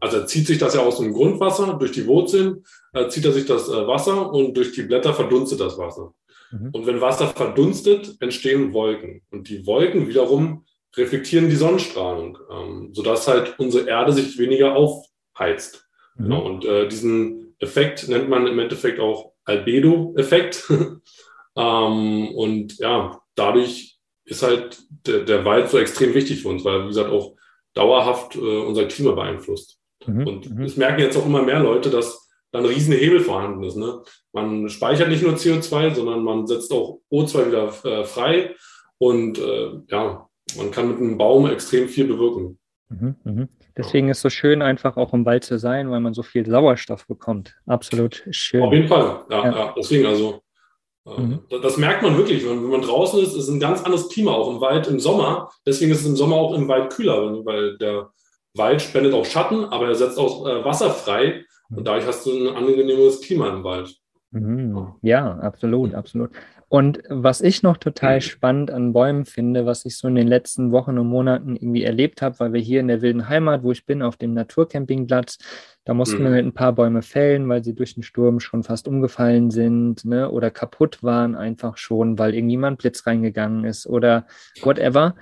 Also 0.00 0.18
er 0.18 0.26
zieht 0.26 0.46
sich 0.46 0.58
das 0.58 0.74
ja 0.74 0.80
aus 0.80 0.98
dem 0.98 1.12
Grundwasser, 1.12 1.74
durch 1.74 1.92
die 1.92 2.06
Wurzeln 2.06 2.64
äh, 2.92 3.08
zieht 3.08 3.24
er 3.24 3.32
sich 3.32 3.46
das 3.46 3.68
äh, 3.68 3.86
Wasser 3.86 4.32
und 4.32 4.56
durch 4.56 4.72
die 4.72 4.82
Blätter 4.82 5.14
verdunstet 5.14 5.60
das 5.60 5.78
Wasser. 5.78 6.14
Mhm. 6.50 6.70
Und 6.72 6.86
wenn 6.86 7.00
Wasser 7.00 7.28
verdunstet, 7.28 8.16
entstehen 8.20 8.72
Wolken. 8.72 9.22
Und 9.30 9.48
die 9.48 9.66
Wolken 9.66 10.08
wiederum 10.08 10.64
reflektieren 10.96 11.48
die 11.48 11.56
Sonnenstrahlung, 11.56 12.38
ähm, 12.50 12.90
sodass 12.92 13.28
halt 13.28 13.58
unsere 13.58 13.88
Erde 13.88 14.12
sich 14.12 14.38
weniger 14.38 14.74
aufheizt. 14.76 15.86
Mhm. 16.16 16.24
Genau. 16.24 16.46
Und 16.46 16.64
äh, 16.64 16.88
diesen 16.88 17.54
Effekt 17.58 18.08
nennt 18.08 18.28
man 18.28 18.46
im 18.46 18.58
Endeffekt 18.58 19.00
auch 19.00 19.32
Albedo-Effekt. 19.44 20.70
ähm, 21.56 22.28
und 22.34 22.78
ja, 22.78 23.20
dadurch 23.34 23.98
ist 24.24 24.42
halt 24.42 24.78
der, 25.06 25.20
der 25.20 25.44
Wald 25.44 25.70
so 25.70 25.78
extrem 25.78 26.14
wichtig 26.14 26.42
für 26.42 26.48
uns, 26.48 26.64
weil, 26.64 26.84
wie 26.84 26.88
gesagt, 26.88 27.10
auch 27.10 27.34
dauerhaft 27.74 28.36
äh, 28.36 28.38
unser 28.38 28.86
Klima 28.86 29.12
beeinflusst. 29.12 29.78
Mhm. 30.06 30.26
Und 30.26 30.50
mhm. 30.50 30.64
es 30.64 30.76
merken 30.76 31.00
jetzt 31.00 31.16
auch 31.16 31.26
immer 31.26 31.42
mehr 31.42 31.60
Leute, 31.60 31.90
dass 31.90 32.28
da 32.52 32.58
ein 32.58 32.64
riesen 32.64 32.94
Hebel 32.94 33.20
vorhanden 33.20 33.62
ist. 33.62 33.76
Ne? 33.76 34.02
Man 34.32 34.68
speichert 34.68 35.08
nicht 35.08 35.22
nur 35.22 35.34
CO2, 35.34 35.94
sondern 35.94 36.22
man 36.22 36.46
setzt 36.46 36.72
auch 36.72 37.00
O2 37.10 37.48
wieder 37.48 37.72
äh, 37.84 38.04
frei. 38.04 38.54
Und 38.98 39.38
äh, 39.38 39.72
ja, 39.88 40.25
man 40.56 40.70
kann 40.70 40.88
mit 40.88 40.98
einem 40.98 41.18
Baum 41.18 41.46
extrem 41.46 41.88
viel 41.88 42.06
bewirken. 42.06 42.58
Mhm, 42.88 43.16
mh. 43.24 43.48
Deswegen 43.76 44.08
ist 44.08 44.18
es 44.18 44.22
so 44.22 44.30
schön, 44.30 44.62
einfach 44.62 44.96
auch 44.96 45.12
im 45.12 45.26
Wald 45.26 45.44
zu 45.44 45.58
sein, 45.58 45.90
weil 45.90 46.00
man 46.00 46.14
so 46.14 46.22
viel 46.22 46.46
Sauerstoff 46.46 47.06
bekommt. 47.06 47.56
Absolut 47.66 48.24
schön. 48.30 48.62
Auf 48.62 48.72
jeden 48.72 48.88
Fall, 48.88 49.24
ja, 49.30 49.44
ja. 49.44 49.56
ja. 49.56 49.74
deswegen 49.76 50.06
also. 50.06 50.40
Äh, 51.06 51.20
mhm. 51.20 51.40
Das 51.62 51.76
merkt 51.76 52.02
man 52.02 52.16
wirklich, 52.16 52.48
wenn 52.48 52.64
man 52.64 52.82
draußen 52.82 53.20
ist, 53.22 53.34
ist 53.34 53.48
ein 53.48 53.60
ganz 53.60 53.82
anderes 53.82 54.08
Klima, 54.08 54.32
auch 54.32 54.50
im 54.50 54.60
Wald 54.60 54.86
im 54.86 55.00
Sommer. 55.00 55.50
Deswegen 55.66 55.92
ist 55.92 56.00
es 56.00 56.06
im 56.06 56.16
Sommer 56.16 56.36
auch 56.36 56.54
im 56.54 56.68
Wald 56.68 56.92
kühler, 56.92 57.44
weil 57.44 57.76
der 57.78 58.10
Wald 58.54 58.80
spendet 58.82 59.14
auch 59.14 59.24
Schatten, 59.24 59.64
aber 59.66 59.88
er 59.88 59.94
setzt 59.94 60.18
auch 60.18 60.46
äh, 60.46 60.64
Wasser 60.64 60.90
frei 60.90 61.44
und 61.70 61.80
mhm. 61.80 61.84
dadurch 61.84 62.06
hast 62.06 62.24
du 62.26 62.30
ein 62.30 62.56
angenehmes 62.56 63.20
Klima 63.20 63.48
im 63.48 63.64
Wald. 63.64 63.94
Mhm. 64.30 64.94
Ja, 65.02 65.38
absolut, 65.38 65.94
absolut. 65.94 66.30
Und 66.68 67.00
was 67.08 67.42
ich 67.42 67.62
noch 67.62 67.76
total 67.76 68.16
mhm. 68.16 68.20
spannend 68.22 68.70
an 68.72 68.92
Bäumen 68.92 69.24
finde, 69.24 69.66
was 69.66 69.84
ich 69.84 69.96
so 69.96 70.08
in 70.08 70.16
den 70.16 70.26
letzten 70.26 70.72
Wochen 70.72 70.98
und 70.98 71.06
Monaten 71.06 71.54
irgendwie 71.54 71.84
erlebt 71.84 72.22
habe, 72.22 72.40
weil 72.40 72.52
wir 72.52 72.60
hier 72.60 72.80
in 72.80 72.88
der 72.88 73.02
wilden 73.02 73.28
Heimat, 73.28 73.62
wo 73.62 73.70
ich 73.70 73.86
bin, 73.86 74.02
auf 74.02 74.16
dem 74.16 74.34
Naturcampingplatz, 74.34 75.38
da 75.84 75.94
mussten 75.94 76.24
mhm. 76.24 76.32
wir 76.32 76.38
ein 76.38 76.54
paar 76.54 76.72
Bäume 76.72 77.02
fällen, 77.02 77.48
weil 77.48 77.62
sie 77.62 77.74
durch 77.74 77.94
den 77.94 78.02
Sturm 78.02 78.40
schon 78.40 78.64
fast 78.64 78.88
umgefallen 78.88 79.52
sind 79.52 80.04
ne, 80.04 80.28
oder 80.28 80.50
kaputt 80.50 81.04
waren 81.04 81.36
einfach 81.36 81.76
schon, 81.76 82.18
weil 82.18 82.34
irgendjemand 82.34 82.78
Blitz 82.78 83.06
reingegangen 83.06 83.64
ist 83.64 83.86
oder 83.86 84.26
whatever. 84.62 85.14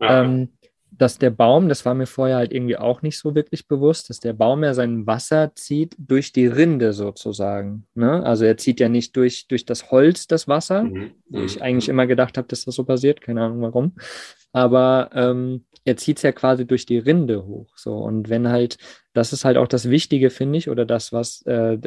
Ja. 0.00 0.22
Ähm, 0.22 0.50
dass 0.98 1.18
der 1.18 1.30
Baum, 1.30 1.68
das 1.68 1.84
war 1.84 1.94
mir 1.94 2.06
vorher 2.06 2.36
halt 2.36 2.52
irgendwie 2.52 2.76
auch 2.76 3.02
nicht 3.02 3.18
so 3.18 3.34
wirklich 3.34 3.66
bewusst, 3.66 4.10
dass 4.10 4.20
der 4.20 4.32
Baum 4.32 4.62
ja 4.62 4.74
sein 4.74 5.06
Wasser 5.06 5.52
zieht 5.54 5.94
durch 5.98 6.32
die 6.32 6.46
Rinde 6.46 6.92
sozusagen. 6.92 7.86
Ne? 7.94 8.24
Also 8.24 8.44
er 8.44 8.56
zieht 8.56 8.80
ja 8.80 8.88
nicht 8.88 9.16
durch, 9.16 9.48
durch 9.48 9.64
das 9.64 9.90
Holz 9.90 10.26
das 10.26 10.46
Wasser, 10.46 10.84
mhm. 10.84 11.12
wo 11.28 11.40
ich 11.40 11.56
mhm. 11.56 11.62
eigentlich 11.62 11.88
immer 11.88 12.06
gedacht 12.06 12.38
habe, 12.38 12.48
dass 12.48 12.64
das 12.64 12.74
so 12.74 12.84
passiert, 12.84 13.20
keine 13.20 13.42
Ahnung 13.42 13.62
warum. 13.62 13.94
Aber 14.52 15.10
ähm, 15.14 15.64
er 15.84 15.96
zieht 15.96 16.18
es 16.18 16.22
ja 16.22 16.32
quasi 16.32 16.66
durch 16.66 16.86
die 16.86 16.98
Rinde 16.98 17.44
hoch. 17.44 17.76
So. 17.76 17.96
Und 17.96 18.28
wenn 18.28 18.48
halt, 18.48 18.78
das 19.12 19.32
ist 19.32 19.44
halt 19.44 19.56
auch 19.56 19.68
das 19.68 19.90
Wichtige, 19.90 20.30
finde 20.30 20.58
ich, 20.58 20.70
oder 20.70 20.84
das, 20.84 21.12
was, 21.12 21.42
äh, 21.42 21.78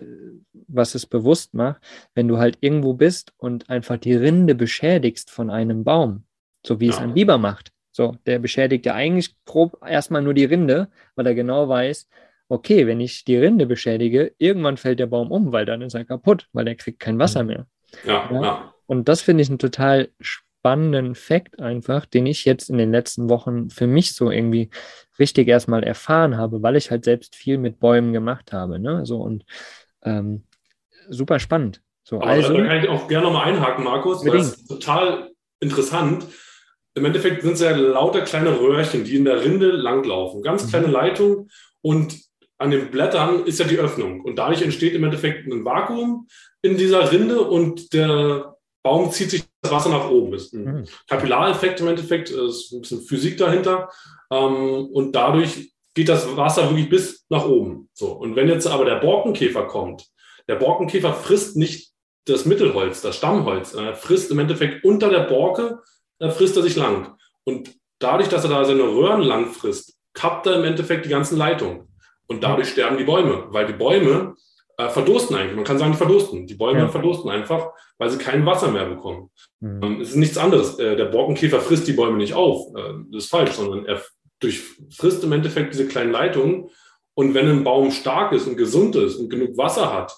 was 0.68 0.96
es 0.96 1.06
bewusst 1.06 1.54
macht, 1.54 1.82
wenn 2.14 2.28
du 2.28 2.38
halt 2.38 2.58
irgendwo 2.60 2.94
bist 2.94 3.34
und 3.38 3.70
einfach 3.70 3.98
die 3.98 4.16
Rinde 4.16 4.54
beschädigst 4.54 5.32
von 5.32 5.50
einem 5.50 5.86
Baum, 5.86 6.24
so 6.66 6.80
wie 6.82 6.88
ja. 6.88 6.92
es 6.92 6.98
ein 7.00 7.14
Biber 7.14 7.38
macht 7.38 7.72
so, 7.98 8.16
der 8.28 8.38
beschädigt 8.38 8.86
ja 8.86 8.94
eigentlich 8.94 9.44
grob 9.44 9.82
erstmal 9.84 10.22
nur 10.22 10.36
die 10.36 10.46
Rinde, 10.46 10.88
weil 11.16 11.26
er 11.26 11.34
genau 11.34 11.68
weiß, 11.68 12.08
okay, 12.48 12.86
wenn 12.86 13.00
ich 13.00 13.26
die 13.26 13.38
Rinde 13.38 13.66
beschädige, 13.66 14.36
irgendwann 14.38 14.78
fällt 14.78 15.00
der 15.00 15.08
Baum 15.08 15.32
um, 15.32 15.52
weil 15.52 15.66
dann 15.66 15.82
ist 15.82 15.96
er 15.96 16.06
kaputt, 16.06 16.48
weil 16.54 16.68
er 16.68 16.76
kriegt 16.76 17.00
kein 17.00 17.18
Wasser 17.18 17.42
mhm. 17.42 17.48
mehr. 17.48 17.66
Ja, 18.06 18.30
ja. 18.32 18.42
ja. 18.44 18.74
Und 18.86 19.10
das 19.10 19.22
finde 19.24 19.42
ich 19.42 19.50
einen 19.50 19.58
total 19.58 20.10
spannenden 20.22 21.16
Fakt 21.16 21.60
einfach, 21.60 22.06
den 22.06 22.28
ich 22.28 22.46
jetzt 22.46 22.70
in 22.70 22.78
den 22.78 22.92
letzten 22.92 23.32
Wochen 23.32 23.72
für 23.72 23.88
mich 23.88 24.14
so 24.14 24.30
irgendwie 24.30 24.70
richtig 25.18 25.48
erstmal 25.48 25.84
erfahren 25.84 26.38
habe, 26.38 26.62
weil 26.62 26.76
ich 26.76 26.92
halt 26.92 27.04
selbst 27.04 27.36
viel 27.36 27.58
mit 27.58 27.80
Bäumen 27.80 28.14
gemacht 28.14 28.54
habe. 28.54 28.78
Ne? 28.78 29.08
So 29.08 29.24
und 29.24 29.44
ähm, 30.04 30.44
super 31.10 31.40
spannend. 31.40 31.82
So, 32.04 32.18
Aber 32.18 32.28
also, 32.28 32.54
da 32.54 32.64
kann 32.64 32.84
ich 32.84 32.90
auch 32.90 33.08
gerne 33.08 33.26
nochmal 33.26 33.52
einhaken, 33.52 33.84
Markus, 33.84 34.24
weil 34.24 34.38
es 34.38 34.68
total 34.68 35.32
interessant 35.60 36.28
im 36.98 37.06
Endeffekt 37.06 37.44
sind 37.44 37.54
es 37.54 37.62
ja 37.62 37.76
lauter 37.76 38.22
kleine 38.22 38.60
Röhrchen, 38.60 39.04
die 39.04 39.16
in 39.16 39.26
der 39.26 39.44
Rinde 39.44 39.72
langlaufen. 39.72 40.42
Ganz 40.42 40.66
mhm. 40.66 40.70
kleine 40.70 40.88
Leitung. 40.88 41.50
Und 41.82 42.20
an 42.58 42.72
den 42.72 42.90
Blättern 42.90 43.46
ist 43.46 43.60
ja 43.60 43.66
die 43.66 43.78
Öffnung. 43.78 44.22
Und 44.22 44.38
dadurch 44.38 44.62
entsteht 44.62 44.94
im 44.94 45.04
Endeffekt 45.04 45.48
ein 45.48 45.64
Vakuum 45.64 46.28
in 46.62 46.78
dieser 46.78 47.12
Rinde 47.12 47.42
und 47.42 47.94
der 47.94 48.56
Baum 48.84 49.12
zieht 49.12 49.30
sich 49.30 49.44
das 49.62 49.72
Wasser 49.72 49.90
nach 49.90 50.10
oben. 50.10 50.32
Das 50.32 50.44
ist 50.44 50.54
ein 50.54 50.64
mhm. 50.64 50.86
Kapillareffekt 51.08 51.80
im 51.82 51.88
Endeffekt, 51.88 52.30
ist 52.30 52.72
ein 52.72 52.82
bisschen 52.82 53.02
Physik 53.02 53.38
dahinter. 53.38 53.90
Ähm, 54.32 54.88
und 54.92 55.16
dadurch 55.16 55.72
geht 55.94 56.10
das 56.10 56.36
Wasser 56.36 56.70
wirklich 56.70 56.90
bis 56.90 57.26
nach 57.30 57.46
oben. 57.46 57.90
So. 57.94 58.12
Und 58.12 58.36
wenn 58.36 58.48
jetzt 58.48 58.68
aber 58.68 58.86
der 58.86 58.96
Borkenkäfer 58.96 59.66
kommt, 59.66 60.06
der 60.48 60.56
Borkenkäfer 60.56 61.14
frisst 61.14 61.58
nicht 61.58 61.92
das 62.26 62.46
Mittelholz, 62.46 63.02
das 63.02 63.18
Stammholz, 63.18 63.74
er 63.74 63.94
frisst 63.94 64.32
im 64.32 64.40
Endeffekt 64.40 64.84
unter 64.84 65.10
der 65.10 65.22
Borke, 65.22 65.80
da 66.20 66.30
frisst 66.30 66.58
er 66.58 66.64
sich 66.64 66.76
lang. 66.76 67.16
Und 67.44 67.74
dadurch, 68.00 68.30
dass 68.30 68.44
er 68.44 68.50
da 68.50 68.66
seine 68.66 68.84
Röhren 68.84 69.22
lang 69.22 69.52
frisst, 69.52 69.98
kappt 70.14 70.48
er 70.48 70.56
im 70.56 70.64
Endeffekt 70.64 71.06
die 71.06 71.10
ganzen 71.10 71.38
Leitungen. 71.38 71.88
Und 72.28 72.44
dadurch 72.44 72.70
sterben 72.70 72.98
die 72.98 73.04
Bäume, 73.04 73.46
weil 73.50 73.68
die 73.68 73.74
Bäume 73.74 74.36
äh, 74.78 74.90
verdursten 74.90 75.36
eigentlich. 75.36 75.56
Man 75.56 75.66
kann 75.66 75.78
sagen, 75.78 75.92
die 75.92 75.98
verdursten. 75.98 76.46
Die 76.46 76.56
Bäume 76.56 76.80
ja. 76.80 76.88
verdursten 76.88 77.30
einfach, 77.32 77.72
weil 77.98 78.10
sie 78.10 78.18
kein 78.18 78.46
Wasser 78.46 78.70
mehr 78.70 78.86
bekommen. 78.86 79.30
Mhm. 79.60 79.84
Ähm, 79.84 80.02
es 80.02 80.10
ist 80.10 80.16
nichts 80.16 80.38
anderes. 80.38 80.78
Äh, 80.80 80.96
der 80.96 81.06
Borkenkäfer 81.06 81.60
frisst 81.62 81.88
die 81.88 81.94
Bäume 81.94 82.18
nicht 82.18 82.34
auf. 82.34 82.76
Äh, 82.76 82.94
das 83.12 83.26
ist 83.26 83.30
falsch, 83.30 83.52
sondern 83.52 83.86
er 83.86 84.02
durchfrisst 84.40 85.24
im 85.24 85.32
Endeffekt 85.32 85.74
diese 85.74 85.88
kleinen 85.88 86.12
Leitungen. 86.12 86.70
Und 87.16 87.34
wenn 87.34 87.50
ein 87.50 87.64
Baum 87.64 87.92
stark 87.92 88.34
ist 88.34 88.46
und 88.46 88.58
gesund 88.58 88.96
ist 88.96 89.16
und 89.16 89.30
genug 89.30 89.58
Wasser 89.58 89.92
hat, 89.92 90.16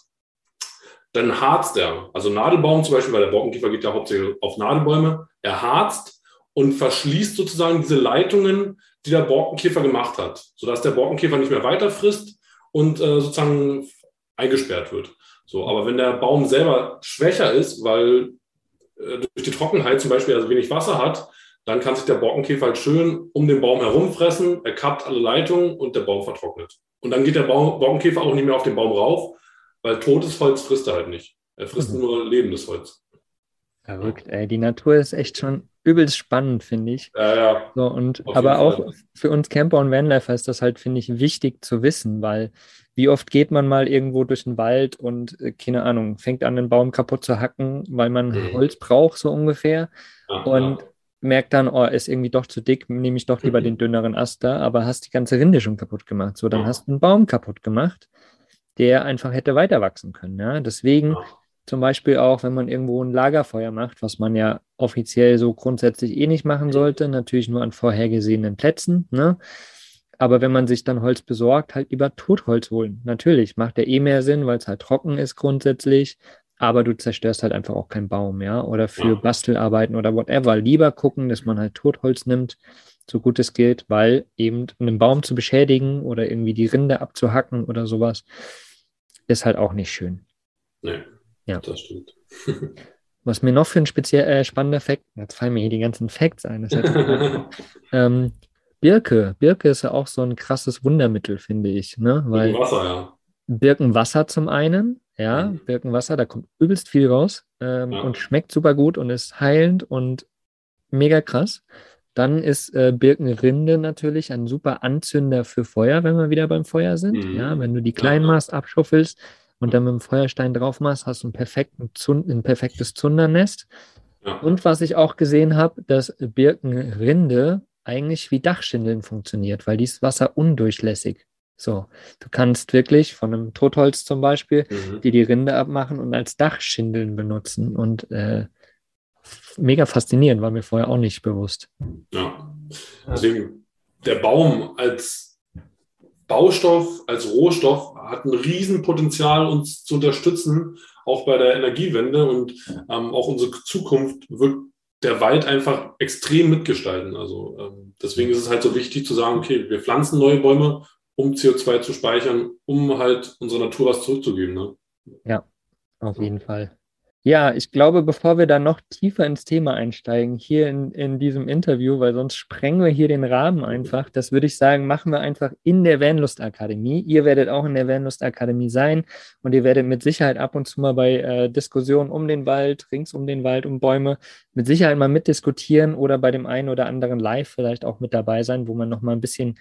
dann 1.13 1.41
harzt 1.41 1.77
er. 1.77 2.09
Also 2.13 2.29
Nadelbaum 2.29 2.83
zum 2.83 2.95
Beispiel, 2.95 3.13
weil 3.13 3.25
der 3.25 3.31
Borkenkäfer 3.31 3.69
geht 3.69 3.83
ja 3.83 3.93
hauptsächlich 3.93 4.35
auf 4.41 4.57
Nadelbäume. 4.57 5.27
Er 5.41 5.61
harzt 5.61 6.21
und 6.53 6.73
verschließt 6.73 7.35
sozusagen 7.35 7.81
diese 7.81 7.95
Leitungen, 7.95 8.79
die 9.05 9.11
der 9.11 9.21
Borkenkäfer 9.21 9.81
gemacht 9.81 10.17
hat, 10.17 10.43
sodass 10.55 10.81
der 10.81 10.91
Borkenkäfer 10.91 11.37
nicht 11.37 11.51
mehr 11.51 11.63
weiter 11.63 11.89
frisst 11.89 12.39
und 12.71 12.99
äh, 12.99 13.21
sozusagen 13.21 13.87
eingesperrt 14.35 14.91
wird. 14.91 15.11
So, 15.45 15.67
aber 15.67 15.85
wenn 15.85 15.97
der 15.97 16.13
Baum 16.13 16.45
selber 16.45 16.99
schwächer 17.01 17.51
ist, 17.51 17.83
weil 17.83 18.33
äh, 18.97 19.19
durch 19.35 19.45
die 19.45 19.51
Trockenheit 19.51 20.01
zum 20.01 20.09
Beispiel 20.09 20.35
also 20.35 20.49
wenig 20.49 20.69
Wasser 20.69 21.03
hat, 21.03 21.27
dann 21.65 21.79
kann 21.79 21.95
sich 21.95 22.05
der 22.05 22.15
Borkenkäfer 22.15 22.67
halt 22.67 22.77
schön 22.77 23.29
um 23.33 23.47
den 23.47 23.61
Baum 23.61 23.79
herumfressen, 23.79 24.61
er 24.63 24.75
kappt 24.75 25.05
alle 25.05 25.19
Leitungen 25.19 25.77
und 25.77 25.95
der 25.95 26.01
Baum 26.01 26.23
vertrocknet. 26.23 26.77
Und 26.99 27.11
dann 27.11 27.23
geht 27.23 27.35
der 27.35 27.43
Baum, 27.43 27.79
Borkenkäfer 27.79 28.21
auch 28.21 28.33
nicht 28.33 28.45
mehr 28.45 28.55
auf 28.55 28.63
den 28.63 28.75
Baum 28.75 28.91
rauf, 28.91 29.35
weil 29.81 29.99
totes 29.99 30.39
Holz 30.39 30.61
frisst 30.61 30.87
er 30.87 30.95
halt 30.95 31.09
nicht. 31.09 31.35
Er 31.55 31.67
frisst 31.67 31.93
mhm. 31.93 31.99
nur 31.99 32.29
lebendes 32.29 32.67
Holz. 32.67 33.03
Verrückt, 33.83 34.27
ey. 34.27 34.47
Die 34.47 34.57
Natur 34.57 34.95
ist 34.95 35.13
echt 35.13 35.37
schon 35.37 35.67
übelst 35.83 36.17
spannend, 36.17 36.63
finde 36.63 36.93
ich. 36.93 37.11
Ja, 37.15 37.35
ja. 37.35 37.71
So, 37.73 37.87
und, 37.87 38.23
aber 38.27 38.59
auch 38.59 38.77
Fall. 38.77 38.93
für 39.15 39.31
uns 39.31 39.49
Camper 39.49 39.79
und 39.79 39.91
Vanlifer 39.91 40.33
ist 40.33 40.47
das 40.47 40.61
halt, 40.61 40.79
finde 40.79 40.99
ich, 40.99 41.19
wichtig 41.19 41.63
zu 41.65 41.81
wissen, 41.81 42.21
weil 42.21 42.51
wie 42.95 43.09
oft 43.09 43.31
geht 43.31 43.49
man 43.49 43.67
mal 43.67 43.87
irgendwo 43.87 44.25
durch 44.25 44.43
den 44.43 44.57
Wald 44.57 44.97
und, 44.97 45.39
äh, 45.39 45.53
keine 45.53 45.83
Ahnung, 45.83 46.17
fängt 46.17 46.43
an, 46.43 46.57
den 46.57 46.69
Baum 46.69 46.91
kaputt 46.91 47.23
zu 47.23 47.39
hacken, 47.39 47.83
weil 47.89 48.09
man 48.09 48.29
mhm. 48.29 48.53
Holz 48.53 48.77
braucht, 48.77 49.17
so 49.17 49.31
ungefähr. 49.31 49.89
Ja, 50.27 50.43
und 50.43 50.79
ja. 50.81 50.87
merkt 51.21 51.53
dann, 51.53 51.67
oh, 51.67 51.85
ist 51.85 52.09
irgendwie 52.09 52.29
doch 52.29 52.45
zu 52.45 52.61
dick, 52.61 52.89
nehme 52.89 53.17
ich 53.17 53.25
doch 53.25 53.41
lieber 53.41 53.61
mhm. 53.61 53.63
den 53.63 53.77
dünneren 53.77 54.15
Ast 54.15 54.43
da, 54.43 54.59
aber 54.59 54.85
hast 54.85 55.07
die 55.07 55.11
ganze 55.11 55.39
Rinde 55.39 55.61
schon 55.61 55.77
kaputt 55.77 56.05
gemacht. 56.05 56.37
So, 56.37 56.49
dann 56.49 56.61
ja. 56.61 56.67
hast 56.67 56.87
du 56.87 56.91
einen 56.91 56.99
Baum 56.99 57.25
kaputt 57.25 57.63
gemacht, 57.63 58.09
der 58.79 59.05
einfach 59.05 59.33
hätte 59.33 59.53
weiter 59.55 59.81
wachsen 59.81 60.13
können. 60.13 60.39
Ja? 60.39 60.59
Deswegen 60.59 61.15
zum 61.65 61.81
Beispiel 61.81 62.17
auch, 62.17 62.41
wenn 62.41 62.55
man 62.55 62.67
irgendwo 62.67 63.03
ein 63.03 63.11
Lagerfeuer 63.11 63.69
macht, 63.69 64.01
was 64.01 64.17
man 64.17 64.35
ja 64.35 64.61
offiziell 64.77 65.37
so 65.37 65.53
grundsätzlich 65.53 66.17
eh 66.17 66.25
nicht 66.25 66.45
machen 66.45 66.71
sollte, 66.71 67.07
natürlich 67.07 67.47
nur 67.47 67.61
an 67.61 67.71
vorhergesehenen 67.71 68.55
Plätzen. 68.55 69.07
Ne? 69.11 69.37
Aber 70.17 70.41
wenn 70.41 70.51
man 70.51 70.65
sich 70.65 70.83
dann 70.83 71.01
Holz 71.01 71.21
besorgt, 71.21 71.75
halt 71.75 71.91
lieber 71.91 72.15
Totholz 72.15 72.71
holen. 72.71 73.01
Natürlich 73.03 73.55
macht 73.55 73.77
der 73.77 73.87
eh 73.87 73.99
mehr 73.99 74.23
Sinn, 74.23 74.47
weil 74.47 74.57
es 74.57 74.67
halt 74.67 74.81
trocken 74.81 75.17
ist 75.17 75.35
grundsätzlich. 75.35 76.17
Aber 76.57 76.83
du 76.83 76.97
zerstörst 76.97 77.43
halt 77.43 77.53
einfach 77.53 77.75
auch 77.75 77.87
keinen 77.87 78.09
Baum, 78.09 78.41
ja. 78.41 78.61
Oder 78.61 78.87
für. 78.87 79.15
Bastelarbeiten 79.15 79.95
oder 79.95 80.13
whatever. 80.13 80.57
Lieber 80.57 80.91
gucken, 80.91 81.29
dass 81.29 81.45
man 81.45 81.59
halt 81.59 81.75
Totholz 81.75 82.25
nimmt, 82.25 82.57
so 83.09 83.19
gut 83.19 83.39
es 83.39 83.53
geht, 83.53 83.85
weil 83.87 84.25
eben 84.35 84.67
einen 84.79 84.97
Baum 84.97 85.23
zu 85.23 85.35
beschädigen 85.35 86.01
oder 86.01 86.29
irgendwie 86.29 86.53
die 86.53 86.65
Rinde 86.65 86.99
abzuhacken 86.99 87.63
oder 87.63 87.87
sowas, 87.87 88.25
ist 89.29 89.45
halt 89.45 89.55
auch 89.55 89.73
nicht 89.73 89.91
schön. 89.91 90.25
Nee. 90.81 91.03
Ja. 91.45 91.59
Das 91.59 91.79
stimmt. 91.79 92.15
Was 93.23 93.41
mir 93.41 93.51
noch 93.51 93.67
für 93.67 93.79
ein 93.79 93.85
speziell 93.85 94.27
äh, 94.27 94.43
spannender 94.43 94.79
Fakt, 94.79 95.03
jetzt 95.15 95.35
fallen 95.35 95.53
mir 95.53 95.61
hier 95.61 95.69
die 95.69 95.79
ganzen 95.79 96.09
Facts 96.09 96.45
ein. 96.45 96.67
ähm, 97.91 98.33
Birke. 98.81 99.35
Birke 99.39 99.69
ist 99.69 99.83
ja 99.83 99.91
auch 99.91 100.07
so 100.07 100.21
ein 100.21 100.35
krasses 100.35 100.83
Wundermittel, 100.83 101.37
finde 101.37 101.69
ich. 101.69 101.97
Ne? 101.97 102.23
Weil 102.27 102.53
Birkenwasser, 102.53 102.83
ja. 102.83 103.13
Birkenwasser 103.47 104.27
zum 104.27 104.47
einen, 104.47 105.01
ja, 105.17 105.49
mhm. 105.49 105.59
Birkenwasser, 105.65 106.17
da 106.17 106.25
kommt 106.25 106.47
übelst 106.59 106.87
viel 106.89 107.07
raus 107.07 107.45
ähm, 107.59 107.91
ja. 107.91 108.01
und 108.01 108.17
schmeckt 108.17 108.51
super 108.51 108.73
gut 108.73 108.97
und 108.97 109.09
ist 109.09 109.39
heilend 109.39 109.83
und 109.83 110.25
mega 110.89 111.21
krass. 111.21 111.63
Dann 112.13 112.43
ist 112.43 112.73
äh, 112.75 112.91
Birkenrinde 112.91 113.77
natürlich 113.77 114.31
ein 114.33 114.47
super 114.47 114.83
Anzünder 114.83 115.45
für 115.45 115.63
Feuer, 115.63 116.03
wenn 116.03 116.17
wir 116.17 116.29
wieder 116.29 116.47
beim 116.47 116.65
Feuer 116.65 116.97
sind. 116.97 117.23
Mhm. 117.23 117.35
Ja, 117.35 117.57
wenn 117.59 117.73
du 117.73 117.81
die 117.81 117.93
Kleinmast 117.93 118.53
abschuffelst, 118.53 119.19
und 119.59 119.73
dann 119.73 119.83
mit 119.83 119.91
dem 119.91 119.99
Feuerstein 119.99 120.53
drauf 120.53 120.79
machst, 120.79 121.05
hast 121.05 121.23
du 121.23 121.31
perfekten 121.31 121.91
Zund, 121.93 122.29
ein 122.29 122.43
perfektes 122.43 122.93
Zundernest. 122.93 123.67
Ja. 124.25 124.39
Und 124.39 124.65
was 124.65 124.81
ich 124.81 124.95
auch 124.95 125.15
gesehen 125.15 125.55
habe, 125.55 125.83
dass 125.83 126.15
Birkenrinde 126.19 127.61
eigentlich 127.83 128.31
wie 128.31 128.39
Dachschindeln 128.39 129.01
funktioniert, 129.01 129.67
weil 129.67 129.77
die 129.77 129.83
ist 129.83 130.01
wasserundurchlässig. 130.01 131.25
So, 131.57 131.87
du 132.19 132.29
kannst 132.31 132.71
wirklich 132.71 133.15
von 133.15 133.33
einem 133.33 133.53
Totholz 133.53 134.05
zum 134.05 134.21
Beispiel 134.21 134.65
mhm. 134.69 135.01
die 135.01 135.11
die 135.11 135.23
Rinde 135.23 135.55
abmachen 135.55 135.99
und 135.99 136.13
als 136.13 136.37
Dachschindeln 136.37 137.17
benutzen 137.17 137.75
und 137.75 138.09
äh, 138.11 138.45
mega 139.57 139.85
faszinierend, 139.85 140.41
war 140.41 140.51
mir 140.51 140.63
vorher 140.63 140.89
auch 140.89 140.97
nicht 140.97 141.21
bewusst. 141.21 141.69
Ja, 142.13 142.53
deswegen 143.07 143.65
der 144.05 144.15
Baum 144.15 144.75
als 144.77 145.29
Baustoff 146.27 147.01
als 147.07 147.29
Rohstoff 147.29 147.95
hat 147.95 148.23
ein 148.23 148.33
Riesenpotenzial, 148.33 149.47
uns 149.47 149.83
zu 149.83 149.95
unterstützen, 149.95 150.77
auch 151.05 151.25
bei 151.25 151.37
der 151.37 151.55
Energiewende 151.55 152.29
und 152.29 152.53
ähm, 152.69 153.13
auch 153.13 153.27
unsere 153.27 153.51
Zukunft 153.65 154.25
wird 154.29 154.57
der 155.01 155.19
Wald 155.21 155.45
einfach 155.45 155.95
extrem 155.97 156.49
mitgestalten. 156.49 157.15
Also 157.15 157.57
ähm, 157.59 157.95
deswegen 158.01 158.29
ist 158.29 158.37
es 158.37 158.49
halt 158.49 158.61
so 158.61 158.75
wichtig 158.75 159.07
zu 159.07 159.15
sagen, 159.15 159.39
okay, 159.39 159.69
wir 159.69 159.81
pflanzen 159.81 160.19
neue 160.19 160.39
Bäume, 160.39 160.85
um 161.15 161.33
CO2 161.33 161.81
zu 161.81 161.93
speichern, 161.93 162.51
um 162.65 162.97
halt 162.97 163.35
unserer 163.39 163.65
Natur 163.65 163.89
was 163.89 164.03
zurückzugeben. 164.03 164.53
Ne? 164.53 164.75
Ja, 165.25 165.45
auf 165.99 166.19
jeden 166.19 166.39
Fall. 166.39 166.77
Ja, 167.23 167.53
ich 167.53 167.71
glaube, 167.71 168.01
bevor 168.01 168.37
wir 168.37 168.47
dann 168.47 168.63
noch 168.63 168.79
tiefer 168.89 169.25
ins 169.25 169.43
Thema 169.43 169.73
einsteigen, 169.73 170.37
hier 170.37 170.69
in, 170.69 170.91
in 170.91 171.19
diesem 171.19 171.49
Interview, 171.49 171.99
weil 171.99 172.13
sonst 172.13 172.35
sprengen 172.35 172.81
wir 172.81 172.87
hier 172.87 173.09
den 173.09 173.25
Rahmen 173.25 173.65
einfach, 173.65 174.09
das 174.09 174.31
würde 174.31 174.47
ich 174.47 174.57
sagen, 174.57 174.87
machen 174.87 175.11
wir 175.11 175.19
einfach 175.19 175.51
in 175.63 175.83
der 175.83 175.99
Vanlust 175.99 176.39
Akademie. 176.39 177.01
Ihr 177.01 177.25
werdet 177.25 177.49
auch 177.49 177.65
in 177.65 177.73
der 177.73 177.89
Vanlust 177.89 178.23
Akademie 178.23 178.69
sein 178.69 179.03
und 179.41 179.53
ihr 179.53 179.65
werdet 179.65 179.85
mit 179.85 180.01
Sicherheit 180.01 180.37
ab 180.37 180.55
und 180.55 180.65
zu 180.69 180.79
mal 180.79 180.93
bei 180.93 181.17
äh, 181.17 181.49
Diskussionen 181.49 182.09
um 182.09 182.25
den 182.25 182.45
Wald, 182.45 182.87
rings 182.89 183.13
um 183.13 183.27
den 183.27 183.43
Wald, 183.43 183.65
um 183.65 183.81
Bäume, 183.81 184.17
mit 184.53 184.65
Sicherheit 184.65 184.97
mal 184.97 185.09
mitdiskutieren 185.09 185.95
oder 185.95 186.17
bei 186.19 186.31
dem 186.31 186.45
einen 186.45 186.69
oder 186.69 186.85
anderen 186.85 187.19
Live 187.19 187.49
vielleicht 187.49 187.83
auch 187.83 187.99
mit 187.99 188.13
dabei 188.13 188.43
sein, 188.43 188.65
wo 188.65 188.75
man 188.75 188.87
noch 188.87 189.01
mal 189.01 189.11
ein 189.11 189.21
bisschen 189.21 189.57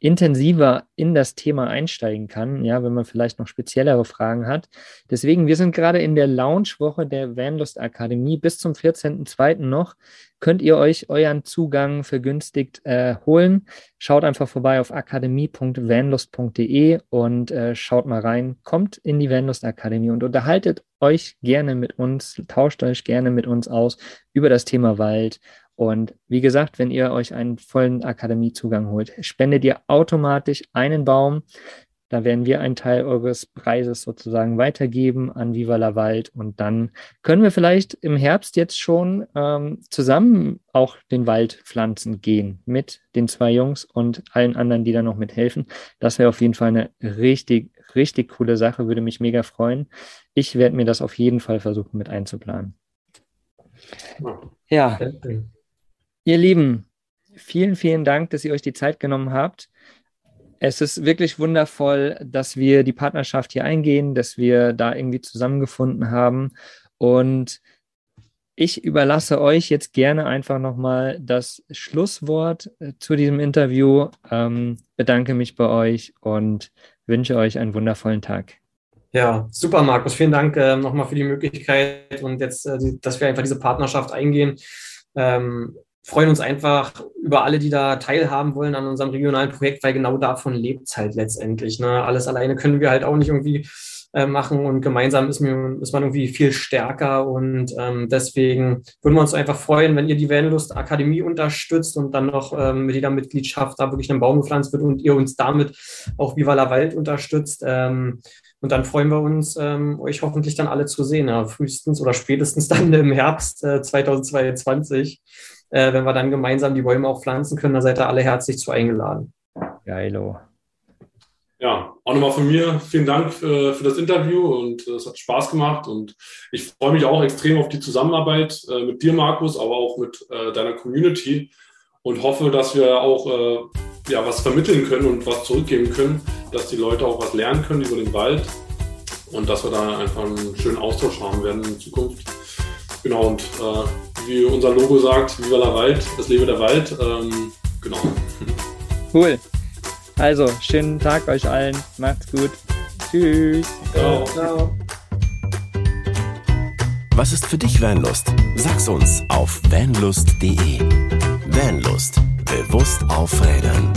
intensiver 0.00 0.84
in 0.96 1.14
das 1.14 1.34
Thema 1.34 1.68
einsteigen 1.68 2.26
kann, 2.26 2.64
ja, 2.64 2.82
wenn 2.82 2.94
man 2.94 3.04
vielleicht 3.04 3.38
noch 3.38 3.46
speziellere 3.46 4.04
Fragen 4.04 4.46
hat. 4.46 4.68
Deswegen, 5.10 5.46
wir 5.46 5.56
sind 5.56 5.74
gerade 5.74 6.00
in 6.00 6.14
der 6.14 6.26
Launchwoche 6.26 7.06
der 7.06 7.36
Vanlust 7.36 7.78
Akademie. 7.78 8.38
Bis 8.38 8.58
zum 8.58 8.72
14.02. 8.72 9.58
noch 9.58 9.94
könnt 10.40 10.62
ihr 10.62 10.78
euch 10.78 11.10
euren 11.10 11.44
Zugang 11.44 12.02
vergünstigt 12.02 12.80
äh, 12.84 13.16
holen. 13.26 13.66
Schaut 13.98 14.24
einfach 14.24 14.48
vorbei 14.48 14.80
auf 14.80 14.90
akademie.vanlust.de 14.90 17.00
und 17.10 17.50
äh, 17.50 17.74
schaut 17.74 18.06
mal 18.06 18.20
rein. 18.20 18.56
Kommt 18.64 18.96
in 18.96 19.20
die 19.20 19.28
Vanlust 19.30 19.64
Akademie 19.64 20.08
und 20.10 20.24
unterhaltet 20.24 20.82
euch 21.00 21.36
gerne 21.42 21.74
mit 21.74 21.98
uns, 21.98 22.42
tauscht 22.48 22.82
euch 22.82 23.04
gerne 23.04 23.30
mit 23.30 23.46
uns 23.46 23.68
aus 23.68 23.98
über 24.32 24.48
das 24.48 24.64
Thema 24.64 24.96
Wald, 24.98 25.40
und 25.80 26.14
wie 26.28 26.42
gesagt, 26.42 26.78
wenn 26.78 26.90
ihr 26.90 27.10
euch 27.10 27.32
einen 27.32 27.56
vollen 27.56 28.04
Akademiezugang 28.04 28.90
holt, 28.90 29.14
spendet 29.24 29.64
ihr 29.64 29.80
automatisch 29.86 30.62
einen 30.74 31.06
Baum. 31.06 31.42
Da 32.10 32.22
werden 32.22 32.44
wir 32.44 32.60
einen 32.60 32.76
Teil 32.76 33.06
eures 33.06 33.46
Preises 33.46 34.02
sozusagen 34.02 34.58
weitergeben 34.58 35.32
an 35.32 35.54
Viva 35.54 35.76
la 35.76 35.94
Wald. 35.94 36.32
Und 36.34 36.60
dann 36.60 36.90
können 37.22 37.42
wir 37.42 37.50
vielleicht 37.50 37.94
im 37.94 38.14
Herbst 38.14 38.56
jetzt 38.56 38.78
schon 38.78 39.26
ähm, 39.34 39.78
zusammen 39.88 40.60
auch 40.70 40.98
den 41.10 41.26
Wald 41.26 41.54
pflanzen 41.64 42.20
gehen 42.20 42.60
mit 42.66 43.00
den 43.14 43.26
zwei 43.26 43.50
Jungs 43.50 43.86
und 43.86 44.22
allen 44.32 44.56
anderen, 44.56 44.84
die 44.84 44.92
da 44.92 45.00
noch 45.00 45.16
mithelfen. 45.16 45.64
Das 45.98 46.18
wäre 46.18 46.28
auf 46.28 46.42
jeden 46.42 46.52
Fall 46.52 46.68
eine 46.68 46.90
richtig, 47.00 47.72
richtig 47.94 48.32
coole 48.32 48.58
Sache, 48.58 48.86
würde 48.86 49.00
mich 49.00 49.18
mega 49.18 49.42
freuen. 49.42 49.88
Ich 50.34 50.56
werde 50.56 50.76
mir 50.76 50.84
das 50.84 51.00
auf 51.00 51.14
jeden 51.14 51.40
Fall 51.40 51.58
versuchen 51.58 51.96
mit 51.96 52.10
einzuplanen. 52.10 52.74
Ja. 54.68 54.98
Ihr 56.30 56.38
Lieben, 56.38 56.86
vielen, 57.34 57.74
vielen 57.74 58.04
Dank, 58.04 58.30
dass 58.30 58.44
ihr 58.44 58.52
euch 58.52 58.62
die 58.62 58.72
Zeit 58.72 59.00
genommen 59.00 59.32
habt. 59.32 59.68
es 60.60 60.80
ist 60.80 61.04
wirklich 61.04 61.40
wundervoll, 61.40 62.20
dass 62.24 62.56
wir 62.56 62.84
die 62.84 62.92
Partnerschaft 62.92 63.50
hier 63.50 63.64
eingehen, 63.64 64.14
dass 64.14 64.38
wir 64.38 64.72
da 64.72 64.94
irgendwie 64.94 65.20
zusammengefunden 65.20 66.12
haben. 66.12 66.52
Und 66.98 67.60
ich 68.54 68.84
überlasse 68.84 69.40
euch 69.40 69.70
jetzt 69.70 69.92
gerne 69.92 70.24
einfach 70.24 70.60
nochmal 70.60 71.18
das 71.20 71.64
Schlusswort 71.72 72.70
äh, 72.78 72.92
zu 73.00 73.16
diesem 73.16 73.40
Interview. 73.40 74.10
Ähm, 74.30 74.76
bedanke 74.94 75.34
mich 75.34 75.56
bei 75.56 75.66
euch 75.66 76.14
und 76.20 76.70
wünsche 77.06 77.34
euch 77.34 77.58
einen 77.58 77.74
wundervollen 77.74 78.22
Tag. 78.22 78.52
Ja, 79.10 79.48
super, 79.50 79.82
Markus. 79.82 80.14
Vielen 80.14 80.30
Dank 80.30 80.56
äh, 80.56 80.76
nochmal 80.76 81.08
für 81.08 81.16
die 81.16 81.24
Möglichkeit 81.24 82.22
und 82.22 82.40
jetzt, 82.40 82.66
äh, 82.66 82.78
dass 83.00 83.20
wir 83.20 83.26
einfach 83.26 83.42
diese 83.42 83.58
Partnerschaft 83.58 84.12
eingehen. 84.12 84.54
Ähm, 85.16 85.76
freuen 86.02 86.28
uns 86.28 86.40
einfach 86.40 87.04
über 87.22 87.44
alle, 87.44 87.58
die 87.58 87.70
da 87.70 87.96
teilhaben 87.96 88.54
wollen 88.54 88.74
an 88.74 88.86
unserem 88.86 89.10
regionalen 89.10 89.50
Projekt, 89.50 89.82
weil 89.82 89.92
genau 89.92 90.16
davon 90.16 90.54
lebt 90.54 90.88
es 90.88 90.96
halt 90.96 91.14
letztendlich. 91.14 91.78
Ne? 91.78 92.02
Alles 92.02 92.26
alleine 92.26 92.56
können 92.56 92.80
wir 92.80 92.90
halt 92.90 93.04
auch 93.04 93.16
nicht 93.16 93.28
irgendwie 93.28 93.66
äh, 94.12 94.26
machen 94.26 94.66
und 94.66 94.80
gemeinsam 94.80 95.28
ist, 95.28 95.38
mir, 95.38 95.78
ist 95.80 95.92
man 95.92 96.02
irgendwie 96.02 96.26
viel 96.26 96.50
stärker 96.52 97.28
und 97.28 97.72
ähm, 97.78 98.08
deswegen 98.08 98.82
würden 99.02 99.14
wir 99.14 99.20
uns 99.20 99.34
einfach 99.34 99.56
freuen, 99.56 99.94
wenn 99.94 100.08
ihr 100.08 100.16
die 100.16 100.28
Vanlust 100.28 100.76
Akademie 100.76 101.22
unterstützt 101.22 101.96
und 101.96 102.12
dann 102.12 102.26
noch 102.26 102.52
ähm, 102.58 102.86
mit 102.86 102.96
jeder 102.96 103.10
Mitgliedschaft 103.10 103.78
da 103.78 103.92
wirklich 103.92 104.10
ein 104.10 104.18
Baum 104.18 104.40
gepflanzt 104.40 104.72
wird 104.72 104.82
und 104.82 105.00
ihr 105.00 105.14
uns 105.14 105.36
damit 105.36 105.76
auch 106.18 106.36
Viva 106.36 106.54
la 106.54 106.70
Wald 106.70 106.94
unterstützt. 106.94 107.62
Ähm, 107.64 108.20
und 108.60 108.72
dann 108.72 108.84
freuen 108.84 109.08
wir 109.08 109.20
uns, 109.20 109.56
ähm, 109.56 110.00
euch 110.00 110.22
hoffentlich 110.22 110.54
dann 110.54 110.68
alle 110.68 110.86
zu 110.86 111.04
sehen, 111.04 111.28
ja, 111.28 111.44
frühestens 111.44 112.00
oder 112.00 112.14
spätestens 112.14 112.68
dann 112.68 112.92
im 112.92 113.12
Herbst 113.12 113.64
äh, 113.64 113.82
2022 113.82 115.20
äh, 115.70 115.92
wenn 115.92 116.04
wir 116.04 116.12
dann 116.12 116.30
gemeinsam 116.30 116.74
die 116.74 116.82
Bäume 116.82 117.08
auch 117.08 117.22
pflanzen 117.22 117.56
können. 117.56 117.74
Da 117.74 117.80
seid 117.80 117.98
ihr 117.98 118.08
alle 118.08 118.22
herzlich 118.22 118.58
zu 118.58 118.70
eingeladen. 118.70 119.32
Geilo. 119.84 120.36
Ja, 121.58 121.94
auch 122.04 122.14
nochmal 122.14 122.32
von 122.32 122.48
mir 122.48 122.80
vielen 122.80 123.04
Dank 123.04 123.32
für, 123.32 123.70
äh, 123.70 123.74
für 123.74 123.84
das 123.84 123.98
Interview 123.98 124.46
und 124.46 124.86
äh, 124.88 124.92
es 124.92 125.06
hat 125.06 125.18
Spaß 125.18 125.50
gemacht 125.50 125.86
und 125.88 126.16
ich 126.52 126.68
freue 126.68 126.92
mich 126.92 127.04
auch 127.04 127.22
extrem 127.22 127.58
auf 127.58 127.68
die 127.68 127.80
Zusammenarbeit 127.80 128.62
äh, 128.70 128.84
mit 128.84 129.02
dir, 129.02 129.12
Markus, 129.12 129.58
aber 129.58 129.76
auch 129.76 129.98
mit 129.98 130.24
äh, 130.30 130.52
deiner 130.52 130.72
Community 130.72 131.50
und 132.02 132.22
hoffe, 132.22 132.50
dass 132.50 132.74
wir 132.74 132.98
auch 133.00 133.26
äh, 133.26 133.58
ja, 134.08 134.24
was 134.24 134.40
vermitteln 134.40 134.88
können 134.88 135.06
und 135.06 135.26
was 135.26 135.44
zurückgeben 135.44 135.90
können, 135.92 136.20
dass 136.52 136.68
die 136.68 136.76
Leute 136.76 137.06
auch 137.06 137.20
was 137.22 137.34
lernen 137.34 137.64
können 137.66 137.82
über 137.82 137.96
den 137.96 138.12
Wald 138.12 138.42
und 139.32 139.48
dass 139.48 139.64
wir 139.64 139.70
da 139.70 139.98
einfach 139.98 140.24
einen 140.24 140.56
schönen 140.56 140.78
Austausch 140.78 141.20
haben 141.20 141.42
werden 141.42 141.64
in 141.64 141.78
Zukunft. 141.78 142.26
Genau, 143.02 143.28
und 143.28 143.40
äh, 143.40 144.26
wie 144.26 144.44
unser 144.44 144.70
Logo 144.74 144.98
sagt, 144.98 145.38
Viva 145.42 145.56
la 145.56 145.74
Wald, 145.74 146.04
das 146.16 146.28
Leben 146.28 146.46
der 146.46 146.58
Wald. 146.58 146.94
Ähm, 147.00 147.52
genau. 147.80 147.98
Cool. 149.12 149.40
Also, 150.18 150.48
schönen 150.60 151.00
Tag 151.00 151.26
euch 151.26 151.48
allen. 151.48 151.76
Macht's 151.98 152.30
gut. 152.30 152.52
Tschüss. 153.10 153.66
Ciao. 153.92 154.24
Ciao. 154.26 154.76
Was 157.16 157.32
ist 157.32 157.44
für 157.44 157.58
dich 157.58 157.80
Vanlust? 157.80 158.32
Sag's 158.54 158.86
uns 158.86 159.22
auf 159.28 159.60
vanlust.de. 159.68 160.78
Vanlust. 161.48 162.20
Bewusst 162.50 163.04
aufrädern. 163.08 163.92